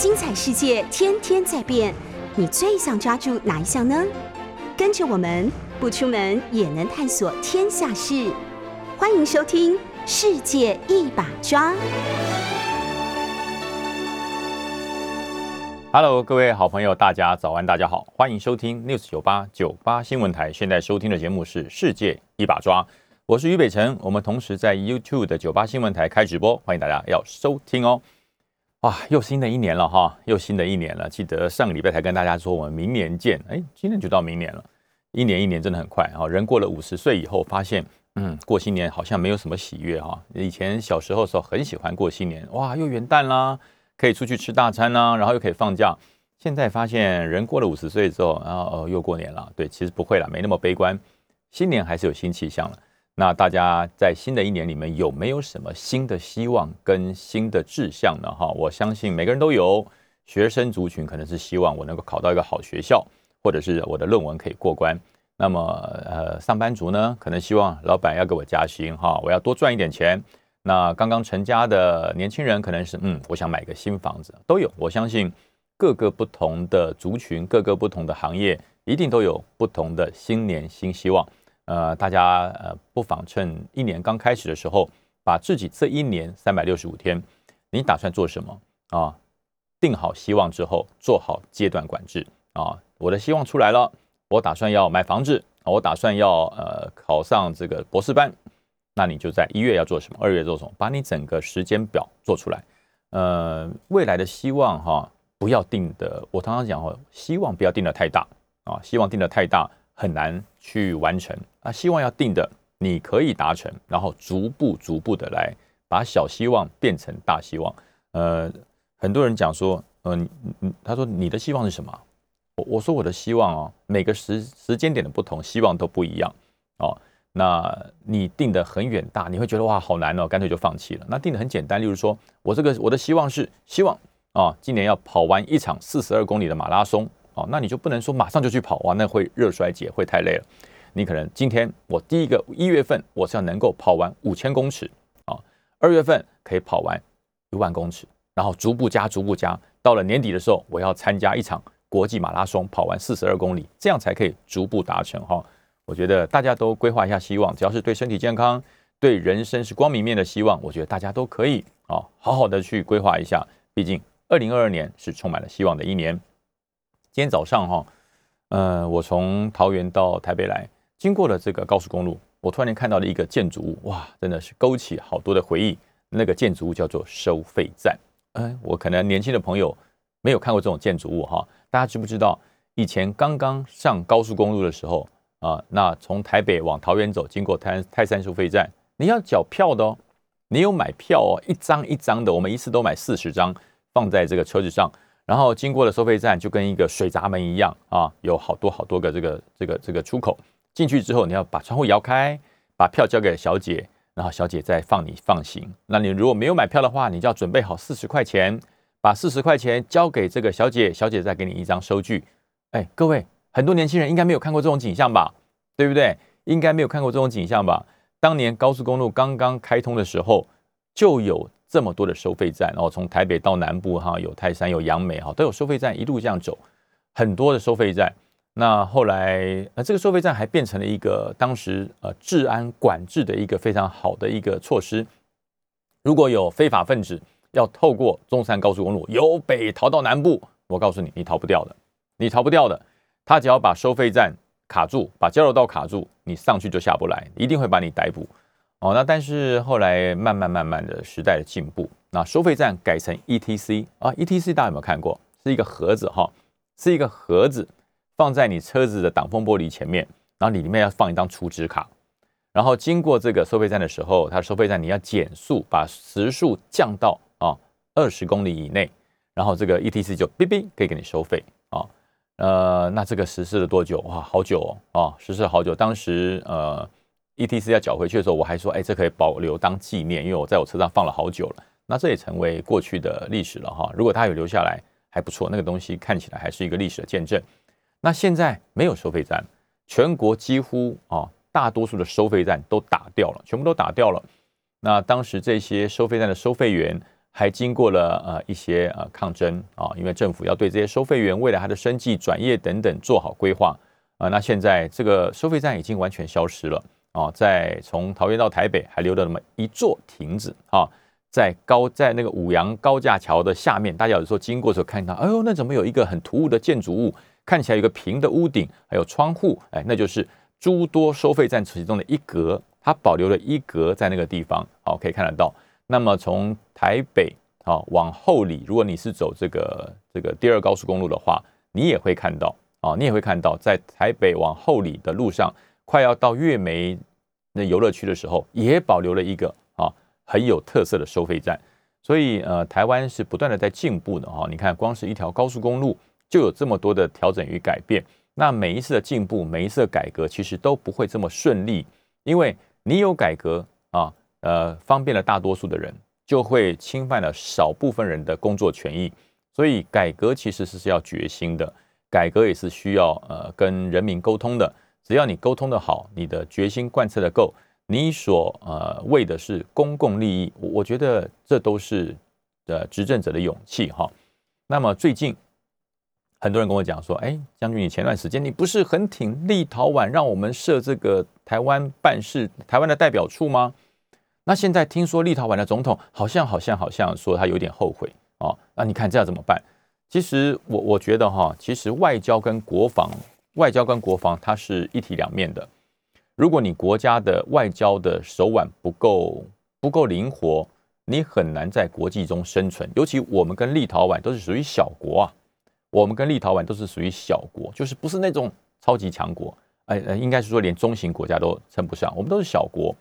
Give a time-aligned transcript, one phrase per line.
[0.00, 1.94] 精彩世界天天在变，
[2.34, 4.02] 你最想抓住哪一项呢？
[4.74, 8.32] 跟着我们不出门也能探索天下事，
[8.96, 9.74] 欢迎收听
[10.06, 11.72] 《世界一把抓》。
[15.92, 20.50] Hello，各位好朋友，大家早安，大家好，欢迎收听 News 九八九八新闻台。
[20.50, 22.82] 现在收听的节目是《世界一把抓》，
[23.26, 23.94] 我是于北辰。
[24.00, 28.00] 我们同时在 YouTube 的九八新闻台开直播，欢迎大家要收听哦。
[28.82, 31.06] 哇，又新的一年了哈，又新的一年了。
[31.06, 34.64] 记得上个礼拜才跟大家说我们明年见，哎，今年就到明年了。
[35.12, 37.84] 一年一年真的很快哈，人过了五十岁以后，发现
[38.14, 40.18] 嗯，过新年好像没有什么喜悦哈。
[40.32, 43.58] 以前小时候的时候很喜欢过新年，哇，又元旦啦。
[43.98, 45.94] 可以出去吃大餐呐、然后又可以放假。
[46.38, 49.52] 现在发现人过了五十岁之后，然后呃又过年了。
[49.54, 50.98] 对，其实不会了，没那么悲观。
[51.50, 52.78] 新年还是有新气象了。
[53.14, 58.30] 那大家在新的一年里面有没有什么新的希望跟新的志向呢？
[58.30, 59.86] 哈，我相信每个人都有。
[60.26, 63.04] 学生族群可能是希望我能够考到一个好学校，
[63.42, 64.96] 或者是我的论文可以过关。
[65.36, 65.60] 那么
[66.04, 70.22] 呃，上班族呢，可能希望老板要给我加薪哈，我要多赚一点钱。
[70.62, 74.70] 那刚刚成家的年轻人可能是嗯，我想买个新房子，都有。
[74.76, 75.32] 我相信
[75.76, 81.26] 各个不同的族群、各个不同的行业，一定都有不同的新年新希望。
[81.70, 84.90] 呃，大家呃，不妨趁一年刚开始的时候，
[85.22, 87.22] 把自己这一年三百六十五天，
[87.70, 89.16] 你打算做什么啊？
[89.78, 92.76] 定好希望之后，做好阶段管制啊。
[92.98, 93.88] 我的希望出来了，
[94.28, 98.32] 我打算要买房子，我打算要呃考上这个博士班。
[98.96, 102.64] 那你就在一月要做什么，二月做什么，把你整个时间表做出来。
[103.10, 106.26] 呃，未来的希望哈，不要定的。
[106.32, 108.26] 我常常讲哦，希望不要定的太大
[108.64, 111.72] 啊，希望定的太大很难去完成啊。
[111.72, 115.52] 希望要定的你可以达成，然后逐步逐步的来
[115.88, 117.74] 把小希望变成大希望。
[118.12, 118.50] 呃，
[118.96, 120.28] 很多人讲说，嗯、
[120.60, 122.00] 呃，他说你的希望是什么？
[122.56, 126.34] 我我说我的希望哦，每个时时间点的不同，希望都不一样
[126.78, 126.96] 哦。
[127.32, 131.06] 那你定的很远大，你会觉得哇好难哦，干脆就放弃了。
[131.08, 133.96] 那定的很简单，例如说我这个我的希望是希望
[134.32, 140.44] 啊，今年要跑完一场四十二公里的马拉松哦，那你就不能说马上就去跑哇，那会热衰竭，会太累了。
[140.92, 144.90] 你可能今天我第一个一月份我是要能够跑完五千公尺
[145.24, 145.38] 啊，
[145.78, 147.00] 二月份可以跑完
[147.50, 155.44] 一万公尺，然后逐步加逐步加，到了年底的时候我要参加一场国际马拉松，跑完四十二公里，这样才可以逐步达成哈。
[155.84, 158.62] 我觉得大家都规划一下希望，只要是对身体健康、
[159.00, 163.44] 对人生是光明面的希望，我觉得大家都可以啊，好好的去规划一下。
[163.74, 166.14] 毕竟二零二二年是充满了希望的一年。
[167.10, 167.86] 今天早上哈，
[168.50, 170.68] 呃，我从桃园到台北来，
[171.00, 175.76] 经过了这个高速公路，我突然间看到了一个建筑物，哇，真的是勾起好多的回忆。
[176.10, 177.98] 那个建筑物叫做收费站。
[178.34, 179.74] 嗯，我可能年轻的朋友
[180.20, 182.38] 没有看过这种建筑物哈，大家知不知道？
[182.74, 185.08] 以前刚刚上高速公路的时候。
[185.40, 189.96] 啊，那从台北往桃园走，经过泰泰山收费站，你要缴票的哦，
[190.48, 193.54] 你有买票哦，一张一张的，我们一次都买四十张，
[193.94, 194.92] 放在这个车子上，
[195.24, 200.38] 然后经过了收费站，就跟一个水闸门一样啊，有好多好多个这个这个这个出口，
[200.74, 202.38] 进去之后，你要把窗户摇开，
[202.76, 205.72] 把票交给小姐，然后小姐再放你放行。
[205.86, 208.58] 那你如果没有买票的话，你就要准备好四十块钱，
[209.00, 212.24] 把四十块钱交给这个小姐，小姐再给你一张收据。
[212.70, 213.26] 哎，各位。
[213.52, 215.34] 很多年轻人应该没有看过这种景象吧，
[215.76, 216.16] 对不对？
[216.44, 217.84] 应该没有看过这种景象吧？
[218.20, 220.46] 当年高速公路刚刚开通的时候，
[220.94, 226.56] 就有这么多的收费站，然后从台北到南部哈，有泰山、有杨梅哈，都有收费站，一路这样走，
[227.12, 228.14] 很多的收费站。
[228.54, 235.06] 那后来，呃，这个收费站还变成了一个当时呃治安管制的一个非常好的一个措施。
[236.02, 237.20] 如果有非法分子
[237.52, 241.76] 要透过中山高速公路由北逃到南部，我告诉你，你逃不掉的，
[242.16, 242.80] 你逃不掉的。
[243.24, 244.34] 他只要把收费站
[244.66, 248.28] 卡住，把交流道卡住，你上去就下不来，一定会把你逮捕。
[248.80, 255.20] 哦，那但是后来慢慢慢慢的时代的进步，那收费站改成 ETC 啊，ETC 大家有没有看过？
[255.44, 256.28] 是一个盒子哈，
[256.78, 257.68] 是一个盒子
[258.20, 260.06] 放在你车子的挡风玻璃前面，
[260.38, 261.88] 然后你里面要放一张储值卡，
[262.52, 267.56] 然后经过这个收费站的时候，它收费站你要减速，把时速降到啊
[267.94, 268.90] 二十公里以内，
[269.32, 271.80] 然后这个 ETC 就哔哔可以给你收费啊。
[272.36, 273.98] 呃，那这个实施了多久？
[274.02, 275.74] 哇，好久哦，啊，实施了好久。
[275.74, 276.86] 当时呃
[277.38, 281.64] ，ETC 要缴回去的时候，我还说，哎，这可以保留当纪念，因为我在我车上放了好久了。
[281.86, 283.90] 那这也成为过去的历史了哈。
[283.96, 284.78] 如果它有留下来，
[285.08, 287.42] 还不错，那个东西看起来还是一个历史的见证。
[288.00, 289.44] 那现在没有收费站，
[289.86, 294.22] 全国几乎啊，大多数的收费站都打掉了，全部都打掉了。
[294.80, 296.98] 那当时这些收费站的收费员
[297.30, 303.78] 还经过了呃一些呃抗争啊，因为政府要对这些收费员未来他的生计、转业等等做好规划
[304.16, 304.28] 啊。
[304.28, 306.82] 那现在这个收费站已经完全消失了
[307.12, 310.88] 啊，在从桃园到台北还留了那么一座亭子啊，
[311.30, 317.14] 在高在那个五羊高架桥的下面，大家有时候经过的时候看到，哎呦，那怎么有一个很突兀的建筑物？
[317.50, 320.24] 看起来有个平的屋顶，还有窗户，哎，那就是
[320.60, 325.52] 诸多收费站其中的一格，它保留了一格在那个地方，好，可以看得到。
[325.88, 331.42] 那么从台北啊往后里，如果你是走这个这个第二高速公路的话，
[331.72, 335.52] 你也会看到啊，你也会看到，在台北往后里的路上，
[335.84, 336.96] 快要到月梅
[337.52, 339.92] 那游乐区的时候，也保留了一个啊
[340.24, 341.60] 很有特色的收费站。
[342.00, 344.46] 所以呃，台湾是不断的在进步的哈。
[344.48, 345.98] 你看，光是一条高速公路
[346.30, 348.02] 就有这么多的调整与改变。
[348.32, 351.84] 那每一次的进步，每一次的改革，其实都不会这么顺利，
[352.22, 354.10] 因为你有改革啊。
[354.42, 355.94] 呃，方便了大多数的人，
[356.24, 359.12] 就会侵犯了少部分人的工作权益。
[359.52, 361.70] 所以改革其实是是要决心的，
[362.08, 364.74] 改革也是需要呃跟人民沟通的。
[365.04, 367.52] 只要你沟通的好，你的决心贯彻的够，
[367.86, 372.16] 你所呃为的是公共利益，我觉得这都是
[372.64, 374.10] 的执政者的勇气哈。
[374.66, 375.36] 那么最近
[376.42, 383.74] 很多人跟我讲说，哎，将军，你前段时间你不是很挺立陶宛，让我们设这个台湾办事、台湾的代表处吗？
[384.44, 389.62] 那现在听说立陶宛的总统好像好像好像说他有点后悔哦，那你看这样怎么办？
[390.08, 393.10] 其实我我觉得哈，其实外交跟国防，
[393.54, 395.68] 外交跟国防它是一体两面的。
[396.36, 399.44] 如果你国家的外交的手腕不够
[399.78, 400.66] 不够灵活，
[401.04, 402.90] 你很难在国际中生存。
[402.96, 405.32] 尤其我们跟立陶宛都是属于小国啊，
[405.90, 408.50] 我们跟立陶宛都是属于小国，就是不是那种
[408.80, 409.56] 超级强国，
[409.86, 412.94] 哎呃，应该是说连中型国家都称不上，我们都是小国。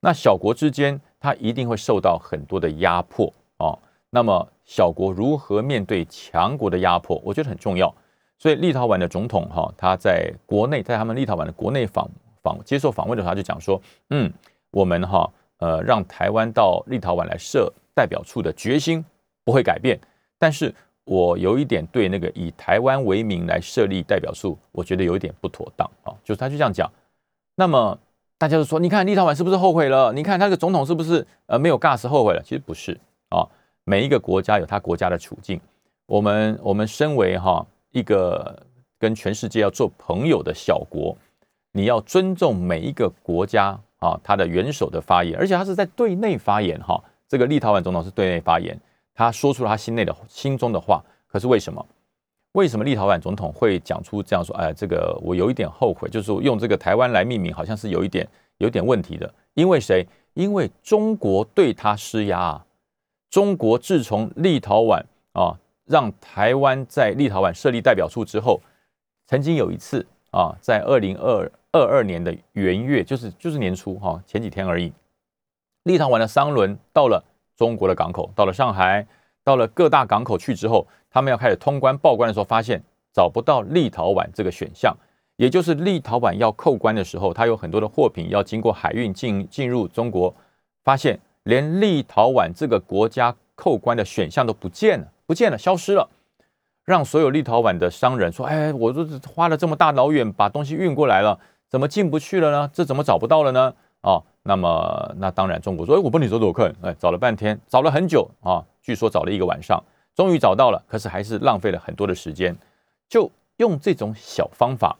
[0.00, 3.78] 那小国之间，它一定会受到很多的压迫啊。
[4.10, 7.94] 那么小国如何面对强国的压迫，我觉得很重要。
[8.38, 12.10] 所以立陶宛的总统哈，他在国内，在他们立陶宛的国内访
[12.42, 13.80] 访接受访问的时候，他就讲说
[14.10, 14.32] ：“嗯，
[14.72, 19.04] 我们哈呃让台湾到立陶宛来设代表处的决心
[19.44, 19.98] 不会改变，
[20.38, 20.74] 但是
[21.04, 26.90] 我有一点对那个以台湾为名来设立代表处，我觉得有一点不妥当啊。”就是他就这样讲。
[27.54, 27.98] 那么。
[28.38, 30.12] 大家都说，你看立陶宛是不是后悔了？
[30.12, 32.42] 你看他的总统是不是呃没有 gas 后悔了？
[32.42, 32.90] 其实不是
[33.28, 33.46] 啊，
[33.84, 35.60] 每一个国家有他国家的处境。
[36.06, 38.60] 我们我们身为哈一个
[38.98, 41.16] 跟全世界要做朋友的小国，
[41.70, 47.00] 你要尊重每一个国家啊他的元首的发言，而且他是在对内发言哈。
[47.28, 48.76] 这个立陶宛总统是对内发言，
[49.14, 51.02] 他说出了他心内的心中的话。
[51.26, 51.86] 可是为什么？
[52.52, 54.54] 为什么立陶宛总统会讲出这样说？
[54.56, 58.28] 哎，这个我有一点后悔，就是用这个台湾来命名，好像是有一点
[58.58, 59.34] 有点问题的。
[59.54, 60.06] 因为谁？
[60.34, 62.66] 因为中国对他施压啊！
[63.30, 68.60] 中国自从立陶宛啊让台湾在立陶宛设立代表处之后，
[69.26, 74.92] 曾经有一次啊，在二零二二二年的元月，就是就是年初哈，前几天而已，
[75.84, 77.24] 立陶宛的商轮到了
[77.62, 79.06] 中国的港口，到了上海，
[79.44, 80.84] 到了各大港口去之后。
[81.14, 82.82] 他们要开始通关报关的时候，发现
[83.12, 84.96] 找不到立陶宛这个选项，
[85.36, 90.34] 也就是立陶宛要扣关的时候，它有很多的货品要经过海运进进入中国，
[90.82, 96.08] 发现连立陶宛这个国家扣关的选项都不见了，不见了，消失了，
[96.86, 102.70] 让所有立陶宛的商人说：“哎，我都花了这么大老远把东西运过来了，怎么进不去了呢？
[102.72, 109.82] 这怎么找不到了呢？”哦，那么那当然，中国说：“哎，我帮你走走看。”哎，找了半天，找了很久啊，据说找了一个晚上。
[110.14, 112.54] 终于找到了，可是还是浪费了很多的时间，
[113.08, 114.94] 就用这种小方法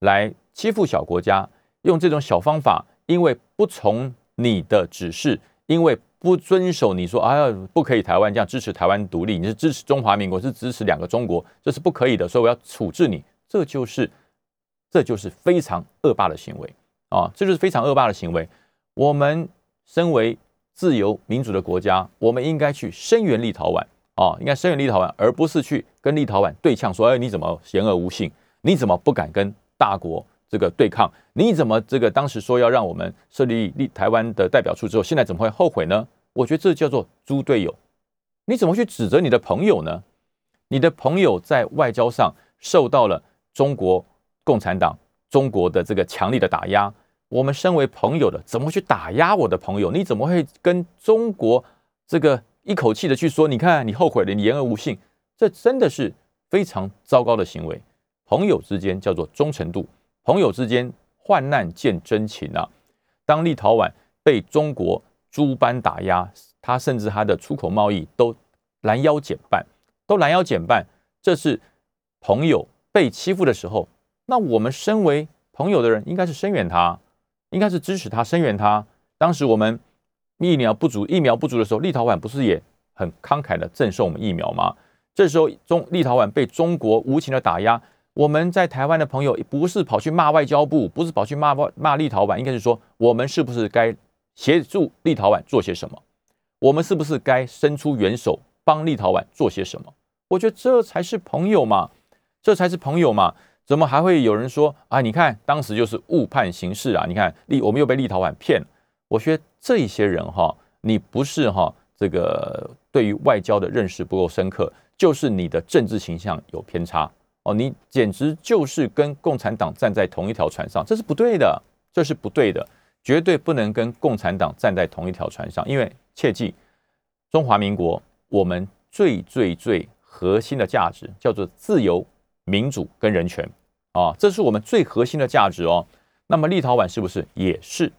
[0.00, 1.48] 来欺负小国家，
[1.82, 14.08] 用这种小方法，因为不从你的指示，因为不遵守你说哎呀不可以台湾这样支持台湾独立，你是支持中华民国，是支持两个中国，这是不可以的，所以我要处置你，这就是
[14.88, 16.72] 这就是非常恶霸的行为
[17.12, 18.48] 啊，这就是非常恶霸的行为。
[18.94, 19.48] 我们
[19.84, 20.36] 身为
[20.72, 23.84] 自由民主的国家，我们应该去声援立陶宛。
[24.14, 28.30] 啊，应该声援立陶宛，而不是去跟立陶宛对呛，说：“哎，你怎么言而无信？
[28.60, 31.10] 你怎么不敢跟大国这个对抗？
[31.32, 37.74] 你怎么这个当时说要让我们设立立台湾的代表处之后，现在怎么会后悔呢？”我觉得这叫做猪队友。
[38.44, 40.02] 你怎么去指责你的朋友呢？
[40.68, 43.22] 你的朋友在外交上受到了
[43.54, 44.04] 中国
[44.44, 44.98] 共产党、
[45.30, 46.92] 中国的这个强力的打压。
[47.32, 49.90] 我们身为朋友的，怎么去打压我的朋友？
[49.90, 51.64] 你怎么会跟中国
[52.06, 52.42] 这个？
[52.64, 54.96] 一口气的去说，你看你后悔了，你言而无信，
[55.36, 56.12] 这真的是
[56.48, 57.82] 非常糟糕的行为。
[58.24, 59.84] 朋友之间叫做忠诚度，
[60.22, 62.68] 朋友之间患难见真情啊。
[63.26, 63.90] 当立陶宛
[64.22, 68.32] 被中国诸般打压，它甚至它的出口贸易都
[68.82, 69.66] 拦腰减半，
[70.06, 70.86] 都拦腰减半。
[71.20, 71.60] 这是
[72.20, 73.88] 朋友被欺负的时候，
[74.26, 76.96] 那我们身为朋友的人，应该是声援他，
[77.52, 78.84] 应该是支持他，声援他。
[79.16, 79.78] 当时我们
[80.38, 82.60] 疫苗不足，疫苗不足的时候，立陶宛不是也
[82.92, 84.74] 很慷慨的赠送我们疫苗吗？
[85.14, 87.80] 这时候中立陶宛被中国无情的打压，
[88.14, 93.94] 我们在台湾的朋友不是跑去骂外交部，不是跑去骂骂立陶宛，应该是说我们是不是该
[94.34, 96.02] 协助立陶宛做些什么？
[96.58, 99.92] 我们是不是该伸出援手帮立陶宛做些什么？
[100.28, 101.90] 我觉得这才是朋友嘛，
[102.42, 103.34] 这才是朋友嘛。
[103.64, 105.00] 怎么还会有人说啊？
[105.00, 107.04] 你看当时就是误判形势啊！
[107.06, 108.66] 你看立我们又被立陶宛骗了。
[109.08, 117.10] 我觉得这些人哈，你不是哈这个对于外交的认识不够深刻，就是你的政治形象有偏差
[117.44, 117.54] 哦。
[117.54, 122.66] 你简直就是跟共产党站在同一条船上，这是不对的，这是不对的，
[123.04, 125.66] 绝对不能跟共产党站在同一条船上。
[125.68, 126.54] 因为切记，
[127.30, 132.04] 中华民国我们最最最核心的价值叫做自由、
[132.44, 133.48] 民主跟人权
[133.92, 135.86] 啊，这是我们最核心的价值哦。
[136.26, 137.92] 那么立陶宛是不是也是？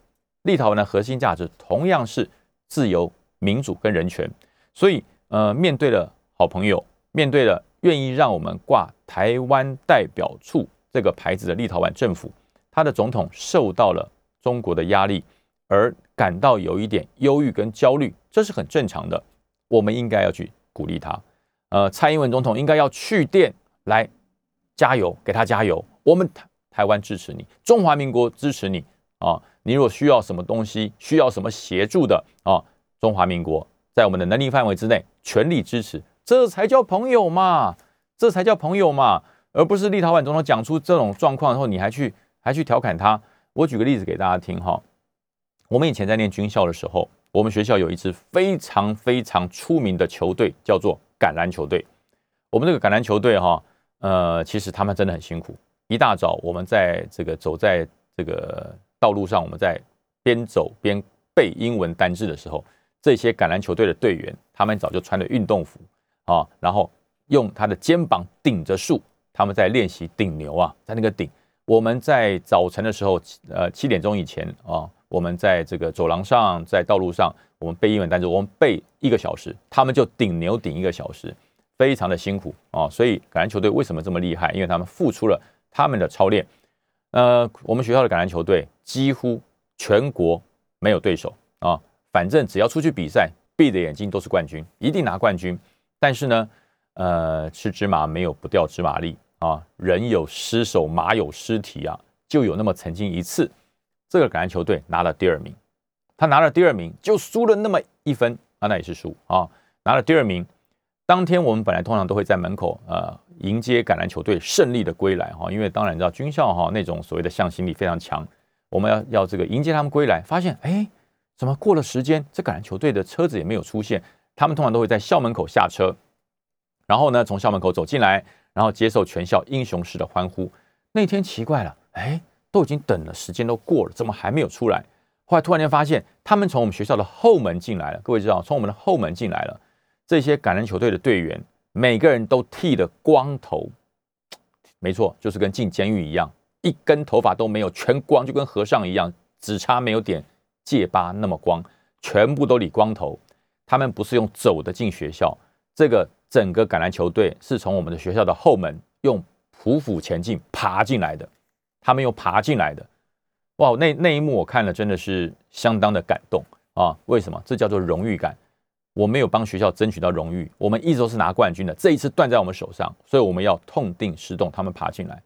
[0.43, 2.29] 立陶宛的核心价值同样是
[2.67, 4.29] 自由、民主跟人权，
[4.73, 12.31] 所以呃，面对了好朋友，面对了愿意让我们挂台湾代表处这个牌子的立陶宛政府，
[12.71, 15.23] 他的总统受到了中国的压力，
[15.67, 19.23] 而感到有一点忧郁跟焦虑，这是很正常的。
[19.69, 21.21] 我们应该要去鼓励他，
[21.69, 23.53] 呃，蔡英文总统应该要去电
[23.85, 24.09] 来
[24.75, 25.83] 加油，给他加油。
[26.03, 28.83] 我们台台湾支持你，中华民国支持你
[29.19, 29.41] 啊。
[29.63, 32.61] 你如果需要什么东西，需要什么协助的啊？
[32.99, 37.75] 中华民国在我们的能力范围之内，全力支持，这才叫朋友嘛，
[38.17, 43.21] 这才叫朋友嘛，而不是立陶宛总统讲出这种状况后，你还去还去调侃他。
[43.53, 44.81] 我举个例子给大家听哈，
[45.69, 51.85] 我们以前在念军校的时候，我们学校有一支非常非常出名的球队，叫做橄榄球队。
[52.49, 53.63] 我们这个橄榄球队哈，
[54.03, 55.55] 呃，其实他们真的很辛苦，
[55.88, 58.74] 一大早我们在这个走在这个。
[59.03, 59.77] 道路上，我们在
[60.24, 61.03] 边走边
[61.36, 62.63] 背英文单字的时候，
[63.01, 65.77] 这些橄榄球队的队员，他们早就穿着运动服
[66.24, 66.89] 啊，然后
[67.27, 69.01] 用他的肩膀顶着树，
[69.33, 71.29] 他们在练习顶牛啊，在那个顶。
[71.65, 73.19] 我们在早晨的时候，
[73.50, 77.29] 呃，七点钟以前啊，我们在这个走廊上，在道路上，
[77.60, 81.36] 我们背英文单词，我们背一个小时，他们就顶牛顶一个小时，
[81.83, 82.89] 非常的辛苦啊。
[82.89, 84.49] 所以橄榄球队为什么这么厉害？
[84.53, 85.37] 因为他们付出了
[85.69, 86.45] 他们的操练。
[87.11, 89.41] 呃，我们学校的橄榄球队几乎
[89.77, 90.41] 全国
[90.79, 91.77] 没有对手啊，
[92.13, 95.59] 反正只要出去比赛，闭着眼睛都是冠军，一定拿冠军。
[95.99, 96.49] 但是呢，
[96.93, 101.99] 呃，吃芝麻没有不掉芝麻粒啊，人有失手，马有失蹄啊，
[102.29, 103.51] 就有那么曾经一次，
[104.07, 105.53] 这个橄榄球队拿了第二名，
[106.15, 109.47] 他拿了第二名就输了那么一分啊，那也是输啊，
[109.83, 110.45] 拿了第二名。
[111.05, 118.25] 当天我们本来通常都会在门口呃迎接橄榄球队胜利的归来哈，因为当然你知道军校哈那种所谓的向心力非常强，
[118.69, 120.88] 我们要要这个迎接他们归来，发现哎
[121.36, 124.01] 怎么过了时间这橄榄球队的车子也没有出现，
[124.33, 125.93] 他们通常都会在校门口下车，
[126.88, 130.50] 然后呢从校门口走进来，然后接受全校英雄式的欢呼。
[130.93, 134.81] 那天奇怪了，哎都已经等了时间都过了，怎么还没有出来？
[135.25, 139.60] 后来突然间发现他们从我们学校的后门进来了，各位知道从我们的后门进来了。
[140.13, 143.67] 这些橄榄球队的队员，每个人都剃了光头，
[144.77, 150.24] 没错，就是跟进监狱一样，一根头发都没有，全光，就跟和尚一样，只差没有点
[150.63, 151.63] 戒疤那么光，
[152.00, 153.17] 全部都理光头。
[153.65, 155.36] 他们不是用走的进学校，
[155.74, 159.20] 这个整个橄榄球队是从我们的学校的后门用
[159.63, 161.27] 匍匐前进爬进来的，
[161.82, 162.86] 他们又爬进来的，
[163.55, 166.96] 哇，那那一幕我看了真的是相当的感动啊！
[167.08, 167.41] 为什么？
[167.43, 168.38] 这叫做荣誉感。
[168.93, 171.73] 我没有帮学校争取到荣誉，我们一直都是拿冠军的。
[171.73, 174.51] 这一次断在我们手上，所以我们要痛定思痛。
[174.51, 175.21] 他们爬进来，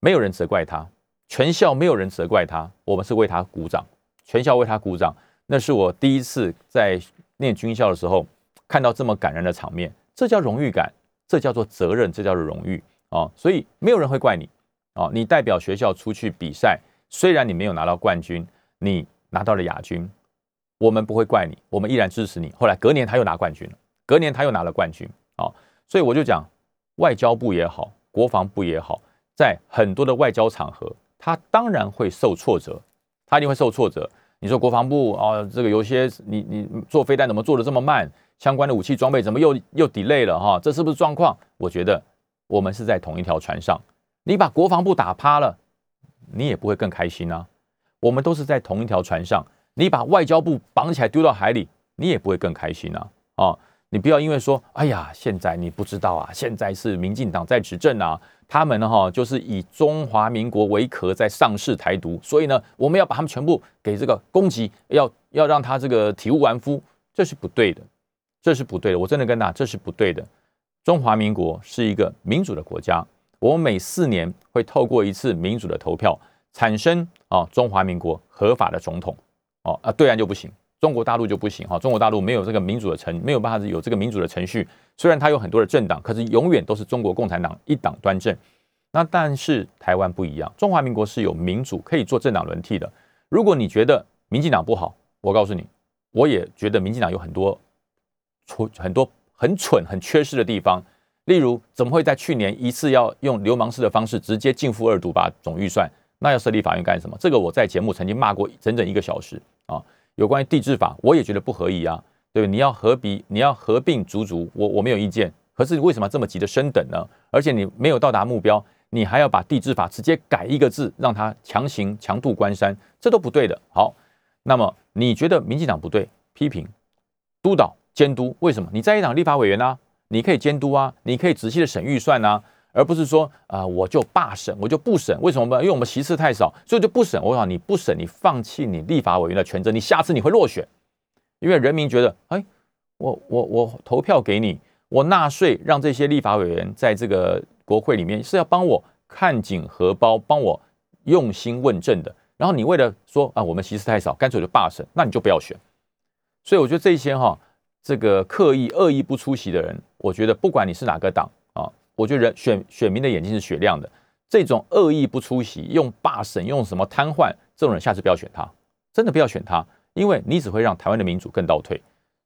[0.00, 0.86] 没有人责怪他，
[1.28, 3.84] 全校没有人责怪他，我们是为他鼓掌，
[4.24, 5.14] 全校为他鼓掌。
[5.46, 6.98] 那是我第一次在
[7.36, 8.26] 念军校的时候
[8.66, 10.90] 看到这么感人的场面，这叫荣誉感，
[11.28, 13.30] 这叫做责任，这叫做荣誉啊！
[13.36, 14.48] 所以没有人会怪你
[14.94, 15.10] 啊！
[15.12, 16.80] 你代表学校出去比赛，
[17.10, 18.46] 虽然你没有拿到冠军，
[18.78, 20.08] 你拿到了亚军。
[20.78, 22.52] 我们不会怪你，我们依然支持你。
[22.58, 25.50] 后来隔年他又拿冠军了，隔年他又拿了冠军啊！
[25.86, 26.44] 所以我就讲，
[26.96, 29.00] 外交部也好，国防部也好，
[29.36, 32.80] 在很多的外交场合，他当然会受挫折，
[33.26, 34.08] 他一定会受挫折。
[34.40, 38.10] 你说国防部啊，这个有些你你做飞弹怎么做的这么慢？
[38.38, 40.58] 相关的武器装备怎么又又 delay 了哈？
[40.60, 41.36] 这是不是状况？
[41.56, 42.02] 我觉得
[42.46, 43.80] 我们是在同一条船上，
[44.24, 45.56] 你把国防部打趴了，
[46.32, 47.46] 你也不会更开心啊。
[48.00, 49.46] 我们都是在同一条船上。
[49.74, 53.08] 你把外交部绑起来丢到海里，你也不会更开心啊！
[53.34, 66.80] 啊，你不要因为说，哎呀，现在你不知道啊，现在是民进党在执政啊，他们呢哈就是以中华民国为壳在上市台独，所以呢，我们要把他们全部给这个攻击，要要让他这个体无完肤，
[67.12, 67.82] 这是不对的，
[68.40, 70.24] 这是不对的，我真的跟他，这是不对的。
[70.84, 73.04] 中华民国是一个民主的国家，
[73.40, 76.16] 我们每四年会透过一次民主的投票
[76.52, 79.16] 产生啊中华民国合法的总统。
[79.64, 81.78] 哦啊，对岸就不行，中国大陆就不行哈。
[81.78, 84.66] 中国大陆没有这个民主的程，没有办法有这个民主的程序。
[84.96, 88.34] 虽然它有很多的政党，可是永远都是中国共产党一党专政。
[88.92, 92.90] 那但是台湾不一样，中华民国是有民主，可以做政党轮替的。
[93.28, 95.66] 如果你觉得民进党不好，我告诉你，
[96.12, 97.58] 我也觉得民进党有很多
[98.46, 100.80] 蠢、很多很蠢、很缺失的地方。
[101.24, 105.90] 例如，怎么会在去年一次要用流氓式的方式直接禁复二读把总预算？
[106.18, 107.16] 那要设立法院干什么？
[107.20, 109.82] 这个我在节目曾经骂过整整一个小时啊！
[110.14, 112.02] 有关于地质法，我也觉得不合宜啊，
[112.32, 112.46] 对？
[112.46, 115.32] 你要合比，你要合并足足，我我没有意见。
[115.52, 117.06] 可是为什么这么急的升等呢？
[117.30, 123.60] 而且你没有到达目标，你还要把地质法直接改一个字，让它强行强渡关山，这都不对的。
[123.68, 123.94] 好，
[124.44, 126.66] 那么你觉得民进党不对，批评、
[127.42, 128.68] 督导、监督，为什么？
[128.72, 129.78] 你在一党立法委员啊，
[130.08, 132.42] 你可以监督啊，你可以仔细的审预算啊。
[132.74, 135.56] 而不是说啊，我就罢审，我就不审，为什么？
[135.60, 137.22] 因为我们席次太少，所以就不审。
[137.22, 140.66] 我想你不审，你放弃你立法委员的权责，你下次你会落选，
[141.38, 142.44] 因为人民觉得，哎，
[142.98, 150.60] 我我我投票给你，我纳税让这些立法委员在这个国会里面是要帮我看紧荷包，帮我
[151.04, 152.12] 用心问政的。
[152.36, 155.56] 然后你为了说啊，我们席次太少，干脆就罢审，那你就不要选。
[156.42, 157.38] 所以我觉得这些哈，
[157.84, 161.30] 这个刻意恶意不出席的人，我觉得不管你是哪个党。
[161.96, 163.90] 我觉得人选选民的眼睛是雪亮的，
[164.28, 168.48] 这种恶意不出席、用罢审、用什么瘫痪，这种人下次不要选他，
[168.92, 171.80] 真的不要选他，因为你只会让台湾的民主更倒退。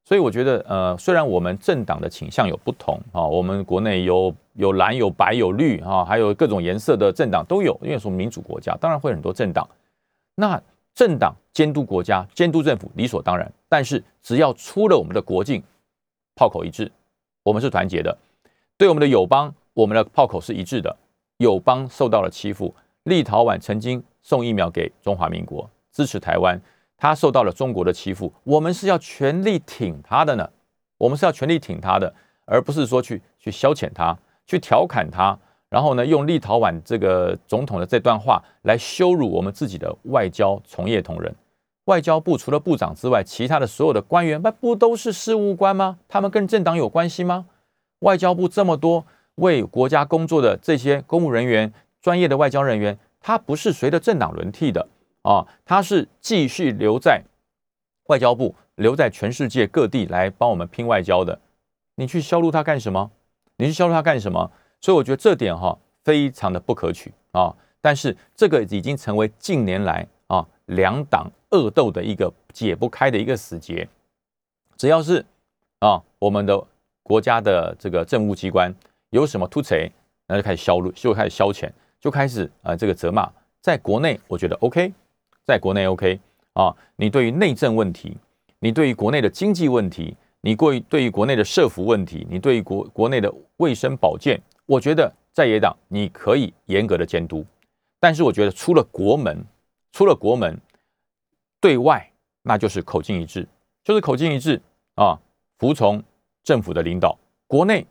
[0.04, 9.68] 所以我觉得，呃，虽然我们政党的倾向有不同啊，我们国内有有蓝、有白、有绿啊，还有各种颜色的政党都有，因为是民主国家，当然会很多政党。
[10.34, 10.58] 那
[10.94, 15.62] 政党监督国家、监督政府理所当然，但是只要出了我们的国境，
[16.34, 16.90] 炮口一致，
[17.42, 18.16] 我们是团结的。
[18.78, 20.96] 对我们的友邦，我们的炮口是一致的。
[21.38, 26.60] 友邦受到了欺负，立陶宛曾经送疫苗给中华民国，支持台湾。
[26.96, 30.48] 他受到了中国的欺负，我们是要全力挺他的呢。
[30.96, 32.14] 我们是要全力挺他的，
[32.44, 35.36] 而不是说去去消遣他，去调侃他，
[35.68, 41.34] 然后呢，用立陶宛这个总统的这段话来羞辱我们自己的外交从业同仁。
[41.86, 45.98] 外交部除了部长之外，其他的所有的官员，那不都是事务官吗？
[46.06, 47.46] 他们跟政党有关系吗？
[48.00, 49.04] 外交部这么多
[49.36, 54.88] 为国家工作的这些公务人员、专业的外交人员，他不是随着政党轮替的
[55.22, 57.22] 啊，他是继续留在
[58.06, 61.40] 外交部，留在全世界各地来帮我们拼外交的。
[61.96, 63.10] 你去销路他干什么？
[63.56, 64.50] 你去销路他干什么？
[64.80, 67.54] 所以我觉得这点哈非常的不可取啊。
[67.80, 73.88] 但是这个已经成为近年来啊两党恶斗的一个解不开的一个死结。
[74.76, 75.24] 只要是
[75.80, 76.64] 啊我们的。
[77.08, 78.72] 国家的这个政务机关
[79.08, 79.90] 有什么突锤，
[80.26, 83.26] 那就开始消路，就开始消遣，就开始啊这个责骂。
[83.62, 84.92] 在国内，我觉得 OK，
[85.46, 86.20] 在国内 OK
[86.52, 86.70] 啊。
[86.96, 88.14] 你对于内政问题，
[88.58, 97.42] 你对于国内的经济问题，你过于对于国内的社服问题，你对于国国内的卫生保健，我觉得在野党你可以严格的监督。
[97.98, 99.42] 但是我觉得出了国门，
[99.92, 100.60] 出了国门，
[101.58, 102.06] 对外
[102.42, 103.48] 那就是口径一致，
[103.82, 104.60] 就是口径一致
[104.96, 105.18] 啊，
[105.58, 106.04] 服从。
[106.48, 107.14] 政府的领导，
[107.46, 107.86] 国内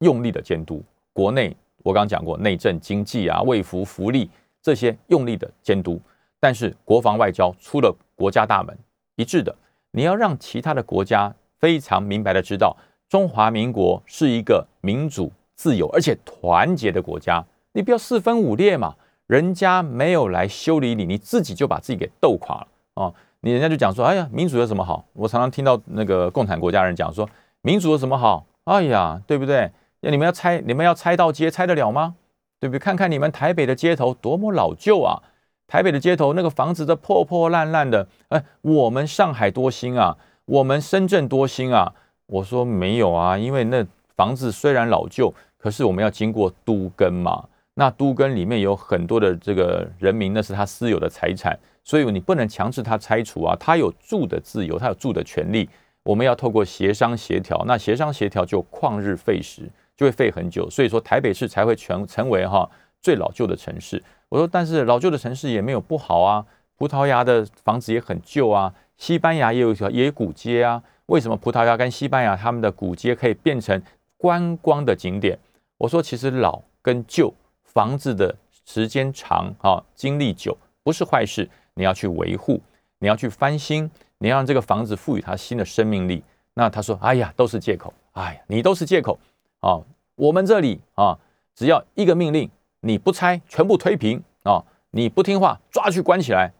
[0.00, 5.98] 用力的监督，国内我刚刚讲过，内政、经济啊、卫福、福利这些用力的监督，
[6.38, 8.78] 但是国防外交出了国家大门，
[9.16, 9.56] 一致的，
[9.92, 12.76] 你要让其他的国家非常明白的知道，
[13.08, 18.94] 中华民国是一个民主、自由而且团结的国家，你不要四分五裂嘛，
[19.26, 23.14] 人家没有来修理你，你自己就把自己给斗垮了啊！
[23.40, 25.02] 你人家就讲说，哎呀，民主有什么好？
[25.14, 27.26] 我常常听到那个共产国家人讲说。
[27.62, 28.46] 民主有什么好？
[28.64, 29.70] 哎呀，对不对？
[30.00, 32.16] 那你们要拆，你们要拆到街，拆得了吗？
[32.58, 32.78] 对不对？
[32.78, 35.22] 看看你们台北的街头多么老旧啊！
[35.68, 38.06] 台北的街头那个房子都破破烂烂的。
[38.28, 41.94] 哎，我们上海多新啊，我们深圳多新啊！
[42.26, 47.44] 我说没有啊，因为那房子虽然老旧，可是我们要经过都根嘛。
[47.74, 53.56] 那都根里面有很多的这个人民，那是他私有的财产，所以你不能强制他拆除啊。
[53.58, 55.68] 他有住的自由，他有住的权利。
[56.04, 60.68] 我们要透过协商协调，那协商协调就旷日费时，就会费很久。
[60.68, 62.68] 所以说台北市才会成成为哈
[63.00, 64.02] 最老旧的城市。
[64.28, 66.44] 我说，但是老旧的城市也没有不好啊，
[66.76, 73.80] 葡萄牙的房子也很旧啊，西班牙也有一条也古街啊，为什么葡萄牙跟西班牙他们的古街可以变成
[74.16, 75.38] 观光的景点？
[75.78, 77.32] 我说，其实老跟旧
[77.64, 78.34] 房子的
[78.64, 82.60] 时间长啊，经历久不是坏事，你要去维护，
[82.98, 83.90] 你要去翻新，
[84.22, 86.22] 你要让这个房子赋予它新的生命力。
[86.54, 89.18] 那他说：“哎呀，都是借口，哎呀，你都是借口
[89.58, 89.80] 啊！
[90.14, 91.18] 我们这里啊，
[91.56, 92.48] 只要一个命令，
[92.80, 94.62] 你不拆，全部推平啊！
[94.92, 96.52] 你不听话，抓去关起来。”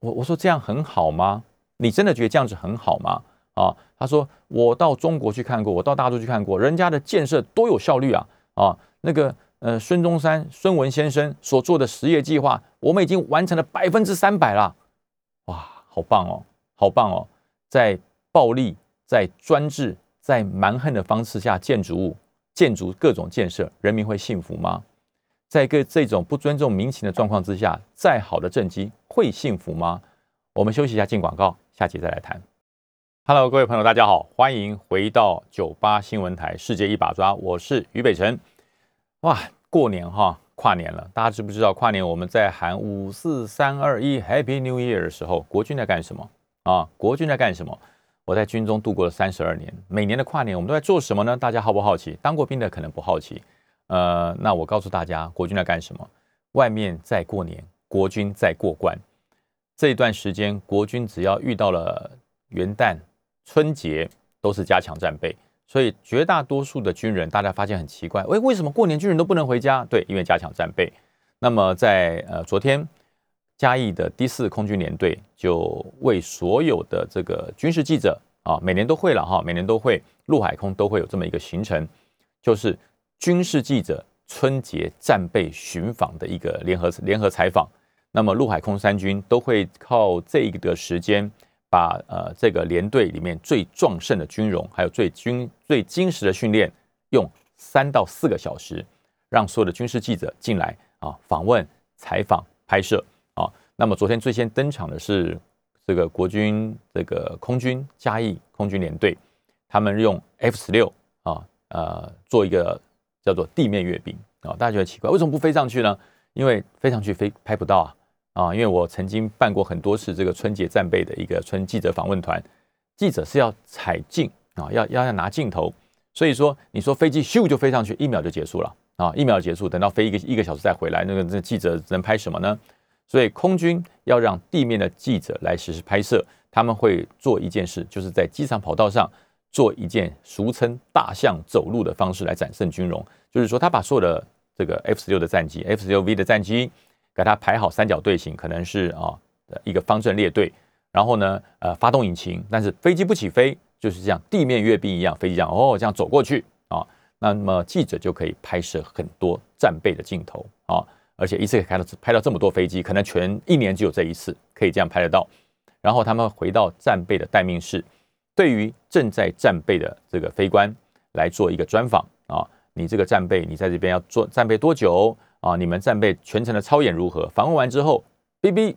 [0.00, 1.42] 我我说这样很好吗？
[1.78, 3.22] 你真的觉得这样子很好吗？
[3.54, 3.74] 啊？
[3.98, 8.26] 他说：“我到中国去看过，我到大陆去看过，人家的建设多有效率啊！
[8.54, 14.74] 啊，那个呃，孙中山孙文先生所做的实业计划，我们已经完成了百分之三百了。
[15.46, 16.42] 哇，好棒哦，
[16.82, 17.26] 好棒哦，
[17.68, 17.98] 在
[18.30, 22.16] 暴力。”在专制、在蛮横的方式下，建筑物、
[22.54, 24.82] 建筑各种建设，人民会幸福吗？
[25.48, 30.00] 在个这种不尊重民情的状况之下，再好的政绩会幸福吗？
[30.54, 32.40] 我们休息一下，进广告，下期再来谈。
[33.26, 38.40] Hello，各位朋友，大家好，欢迎回到九八新闻台《世界一把抓》，我是于北辰。
[39.20, 46.30] 哇，过年哈，跨年了，大家知不知道跨年我们在喊五四三二一 Happy New Year 的时候，国军在干什么
[46.64, 46.88] 啊？
[46.96, 47.76] 国军在干什么？
[48.24, 51.36] 我在军中度过了三十二年，每年的跨年我们都在做什么呢？
[51.36, 52.16] 大家好不好奇？
[52.22, 53.42] 当过兵的可能不好奇。
[53.88, 56.08] 呃，那我告诉大家，国军在干什么？
[56.52, 58.96] 外面在过年，国军在过关。
[59.76, 62.10] 这一段时间，国军只要遇到了
[62.48, 62.96] 元旦、
[63.44, 64.08] 春节，
[64.40, 65.34] 都是加强战备。
[65.66, 69.84] 所以绝大多数的军人，大家发现很奇怪，喂，为什么过年军人都不能回家？
[69.86, 70.92] 对，因为加强战备。
[71.40, 72.86] 那么在呃昨天。
[73.62, 81.86] 嘉义的第四空军联队就为所有的这个军事记者啊，每年都会了哈，每年都会陆海空都会有这么一个行程，
[82.42, 82.76] 就是
[83.20, 87.64] 军事记者春节战备巡访的一个联合联合采访。
[88.10, 91.30] 那么陆海空三军都会靠这一个时间，
[91.70, 96.68] 把呃这个连队里面最壮盛的军容，还有最军最精实的训练，
[97.10, 98.84] 用三到四个小时，
[99.30, 103.00] 让所有的军事记者进来啊访问、采访、拍摄。
[103.82, 105.36] 那么昨天最先登场的是
[105.88, 109.18] 这个国军这个空军嘉义空军联队，
[109.66, 110.86] 他们用 F 十六
[111.24, 112.80] 啊呃做一个
[113.24, 115.98] 叫做地面阅兵啊，大家觉得奇怪，为什么不飞上去呢？
[116.34, 117.92] 因为飞上去飞拍不到
[118.34, 118.54] 啊啊！
[118.54, 122.40] 因为我曾经办过很多次这个春节战备的一个春记者访问团，
[122.96, 125.74] 记者是要采镜啊，要要要拿镜头，
[126.14, 132.56] 所以说你说飞机咻就飞上去，一秒就结束了啊，一秒结束，等到飞一个一个小时再回来，那个那记者能拍什么呢？
[133.08, 139.10] 所以空军要让地面的记者来实施拍摄，他们会做一件事，就是在机场跑道上
[139.50, 143.04] 做一件俗称“大象走路”的方式来展示军容。
[143.30, 146.70] 就是说，他把所有的这个 F 十六的战机、F 十六 V 的战机，
[147.14, 149.18] 给它排好三角队形，可能是啊
[149.64, 150.52] 一个方阵列队，
[150.90, 156.86] 然后呢，呃，发动引擎，但是飞机不起飞，就是这样地面阅兵一样，飞机这样哦这样走过去啊，
[157.18, 160.84] 那么记者就可以拍摄很多战备的镜头啊。
[161.16, 165.28] 而且一次可以拍到拍到这么多飞机，可能全一年只有这一次可以这样拍得到。
[165.80, 167.84] 然后他们回到战备的待命室，
[168.34, 170.72] 对于正在战备的这个飞官
[171.12, 175.56] 来做一个专访啊，你这个战备，你在这边要做战备多久啊？
[175.56, 177.28] 你们战备全程的操演如何？
[177.34, 178.04] 访问完之后，
[178.40, 178.74] 哔哔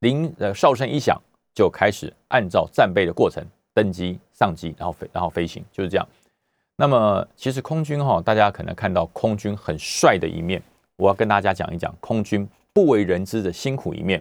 [0.00, 1.20] 铃呃哨声一响，
[1.54, 6.08] 就开始按照战备的过程登机上机，然后飞然后飞行，就是这样。
[6.76, 10.62] 那么其实空军哈，大家可能看到空军很帅的一面。
[10.98, 14.20] 我要跟大家讲一讲空军不为人知的辛苦一面。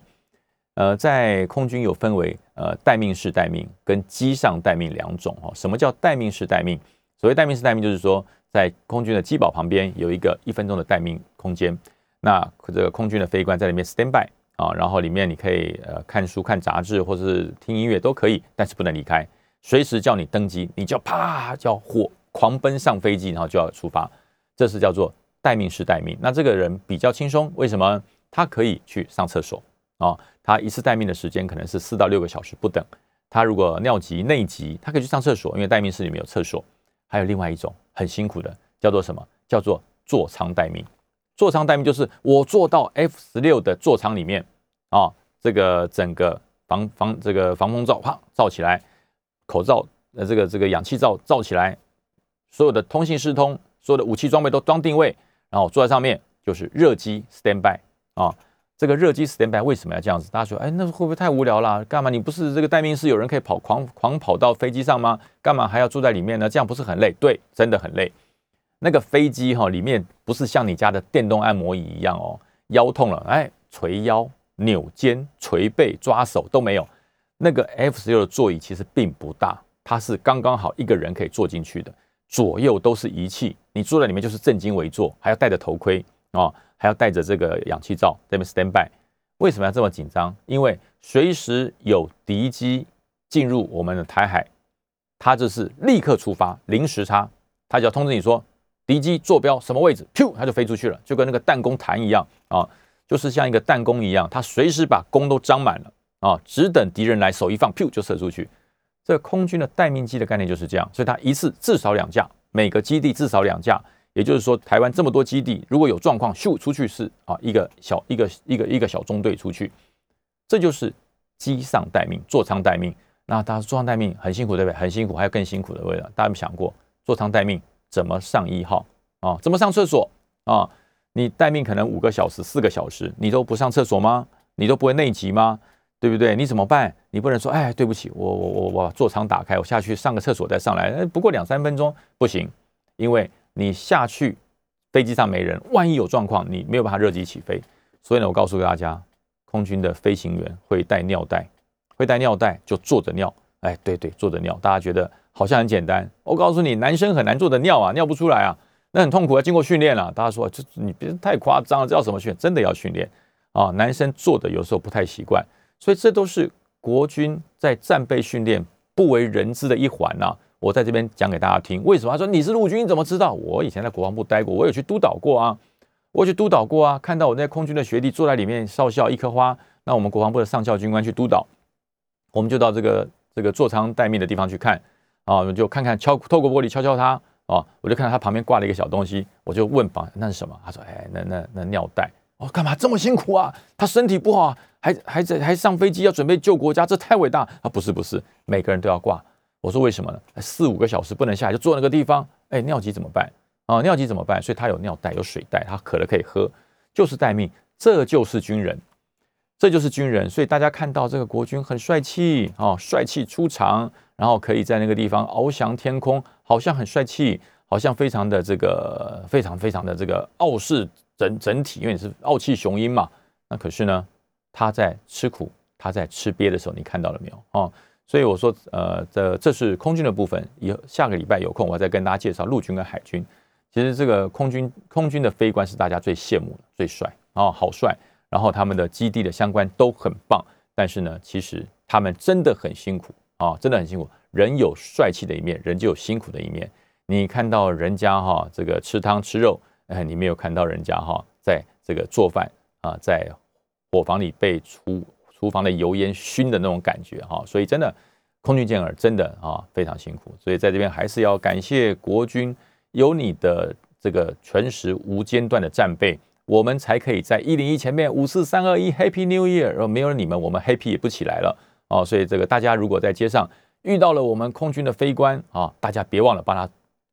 [0.75, 5.51] 呃，在空军有分为呃待命式待命跟机上待命两种哦。
[5.55, 6.79] 什么叫待命式待命？
[7.19, 11.75] 所谓待命式待命，就是说在空军的机堡旁边有一个一分钟的待命空间，
[12.21, 19.25] 那这个空军的飞官在里面 stand by 啊，然后里面你可以呃看书、看杂志或是听音乐都可以，但是不能离开，
[19.63, 24.07] 随时叫你登机，你就啪叫火狂奔上飞机，然后就要出发，
[24.55, 25.11] 这是叫做。
[25.47, 28.03] 待命是待命，那这个人比较轻松，为什么？
[28.29, 29.63] 他可以去上厕所
[29.97, 32.83] 啊，他一次待命的时间可能是四到六个小时不等。
[33.29, 36.61] 他如果尿急、内急，他可以去上厕所，因为待命室里面有厕所。
[37.07, 39.25] 还有另外一种很辛苦的，叫做什么？
[39.47, 40.83] 叫做座舱待命。
[41.37, 44.45] 座舱待命就是我坐到 F 十六的座舱里面
[44.89, 48.83] 啊，这个整个防防这个防风罩啪罩起来，
[49.45, 51.77] 口罩呃这个这个氧气罩罩起来，
[52.51, 55.15] 所有的通信视通，所有的武器装备都装定位。
[55.49, 57.79] 然后坐在上面就是热机 stand by
[58.15, 58.33] 啊，
[58.77, 60.29] 这个热机 stand by 为什么要这样子？
[60.29, 61.83] 大家说，哎，那会不会太无聊了？
[61.85, 62.09] 干嘛？
[62.09, 65.19] 你不是这个待命室有人可以跑狂狂跑到飞机上吗？
[65.41, 66.49] 干嘛还要住在里面呢？
[66.49, 67.13] 这样不是很累？
[67.19, 68.11] 对，真的很累。
[68.79, 76.87] 那个飞机哈里面不是像你家的电动按摩椅一样哦，腰痛了，哎，捶腰、扭肩、捶背、抓手都没有。
[77.37, 81.91] 那个 F 十六的座椅其实并不大，它是刚刚好一个人可以坐进去的，
[82.27, 88.89] 左右都是仪器，你坐在里面就是正襟危坐，还要戴着头盔啊，还要戴着这个氧气罩这边 stand by。
[89.37, 90.35] 为什么要这么紧张？
[90.45, 92.85] 因为随时有敌机
[93.29, 94.45] 进入我们的台海，
[95.19, 97.29] 它就是立刻出发，零时差，
[97.69, 98.43] 它就要通知你说
[98.85, 102.67] 敌机坐标什么位置，噗，它就飞出去了，就跟那个弹弓弹一样啊，
[103.07, 108.49] 就是像一个弹弓一样，它随时把弓都张满了啊，只等敌人来，手一放，噗就射出去。
[109.07, 113.81] 这空军的待命机的概念就是这样，所以它一次至少两架，每个基地至少两架。
[114.11, 119.71] 也就是说，台湾这么多基地，如果有状况，咻出去是啊，一个小一个一个一个小中队出去，
[120.45, 120.93] 这就是
[121.37, 122.93] 机上待命，座舱待命。
[123.27, 124.75] 那大家座舱待命很辛苦，对不对？
[124.77, 126.01] 很辛苦，还有更辛苦的位置。
[126.15, 126.73] 大家有没有想过，
[127.05, 128.85] 座舱待命怎么上一号
[129.21, 129.37] 啊？
[129.41, 130.09] 怎么上厕所
[130.43, 130.67] 啊？
[131.13, 134.27] 你待命可能五个小时、四个小时，你都不上厕所吗？
[134.55, 135.59] 你都不会内急吗？
[135.99, 136.35] 对不对？
[136.35, 136.93] 你怎么办？
[137.09, 142.49] 你不能说，哎，对不起，我我我我座舱打开，我下去上个厕所再上来，不过两三分钟不行，
[142.97, 143.29] 因为。
[143.59, 144.37] 你下去，
[144.93, 147.59] 飞机上没人，万一有状况，你没有办法热机起飞。
[148.03, 149.01] 所以呢，我告诉大家，
[149.45, 151.43] 空军的飞行员会带尿袋，
[151.95, 153.33] 会带尿袋就坐着尿。
[153.61, 156.07] 哎，对对，坐着尿，大家觉得好像很简单。
[156.21, 158.55] 我告诉你，男生很难坐着尿啊，尿不出来啊，
[158.91, 160.11] 那很痛苦，要经过训练了。
[160.11, 162.35] 大家说，这你别太夸张了，这叫什么训？
[162.37, 163.09] 真的要训练
[163.53, 163.71] 啊！
[163.71, 165.43] 男生坐的有时候不太习惯，
[165.79, 166.49] 所以这都是
[166.81, 170.35] 国军在战备训练不为人知的一环呐。
[170.59, 172.11] 我在这边讲给大家听，为什么？
[172.11, 173.31] 他说你是陆军，你怎么知道？
[173.33, 175.57] 我以前在国防部待过，我有去督导过啊，
[176.11, 179.55] 我去督导过啊，看到我那空军的学弟坐在里面，少校一颗花。
[179.83, 181.45] 那我们国防部的上校军官去督导，
[182.31, 184.81] 我们就到这个这个座舱待命的地方去看
[185.25, 190.59] 啊，我们就看看敲透过玻璃敲敲他啊，我就看到他旁边挂了一个小东西，我就问吧，那是什么？
[190.65, 192.11] 他说，哎，那那那尿袋。
[192.37, 193.53] 哦，干嘛这么辛苦啊？
[193.75, 197.69] 他身体不好，还还在还上飞机要准备救国家，这太伟大啊！
[197.69, 199.23] 不是不是，每个人都要挂。
[199.59, 200.19] 我说为什么呢？
[200.37, 202.27] 四五个小时不能下来，就坐那个地方。
[202.49, 203.27] 哎，尿急怎么办？
[203.65, 204.41] 啊，尿急怎么办？
[204.41, 206.49] 所以他有尿袋，有水袋，他渴了可以喝，
[206.93, 207.49] 就是待命。
[207.77, 208.79] 这就是军人，
[209.57, 210.29] 这就是军人。
[210.29, 223.09] 所以大家看到这个国军很帅气啊，帅气出场，然后可以在那个地方翱翔天空，好像很帅气，好像非常的这个非常非常的这个傲视整整体，因为你是傲气雄鹰嘛。
[223.49, 224.07] 那可是呢，
[224.51, 227.71] 他在吃苦，他在吃瘪的时候，你看到了没有啊？
[228.05, 230.47] 所以我说，呃，这这是空军的部分。
[230.59, 233.25] 以后下个礼拜有空，我再跟大家介绍陆军跟海军。
[233.73, 237.93] 其实这个空军空军的飞官是大家最羡慕的，最帅啊，好帅。
[238.29, 240.43] 然后他们的基地的相关都很棒。
[240.73, 244.09] 但是呢，其实他们真的很辛苦啊，真的很辛苦。
[244.31, 246.69] 人有帅气的一面，人就有辛苦的一面。
[247.07, 252.49] 你看到人家哈这个吃汤吃肉，哎，你没有看到人家哈在这个做饭
[252.81, 253.29] 啊，在
[253.91, 255.05] 伙房里被厨。
[255.39, 257.93] 厨房的油烟熏的那种感觉哈，所以真的
[258.41, 262.55] 空军健儿真的啊非常辛苦，所以在这边还是要感谢国军
[262.93, 263.71] 有你的
[264.01, 271.55] 这个全时无间断的战备，我们才可以在一零一前面五四三二一 Happy New Year，然后没有了你们，我们 Happy 也不起来了
[271.89, 272.03] 哦。
[272.03, 273.47] 所以这个大家如果在街上
[273.83, 276.67] 遇到了我们空军的飞官啊，大家别忘了帮他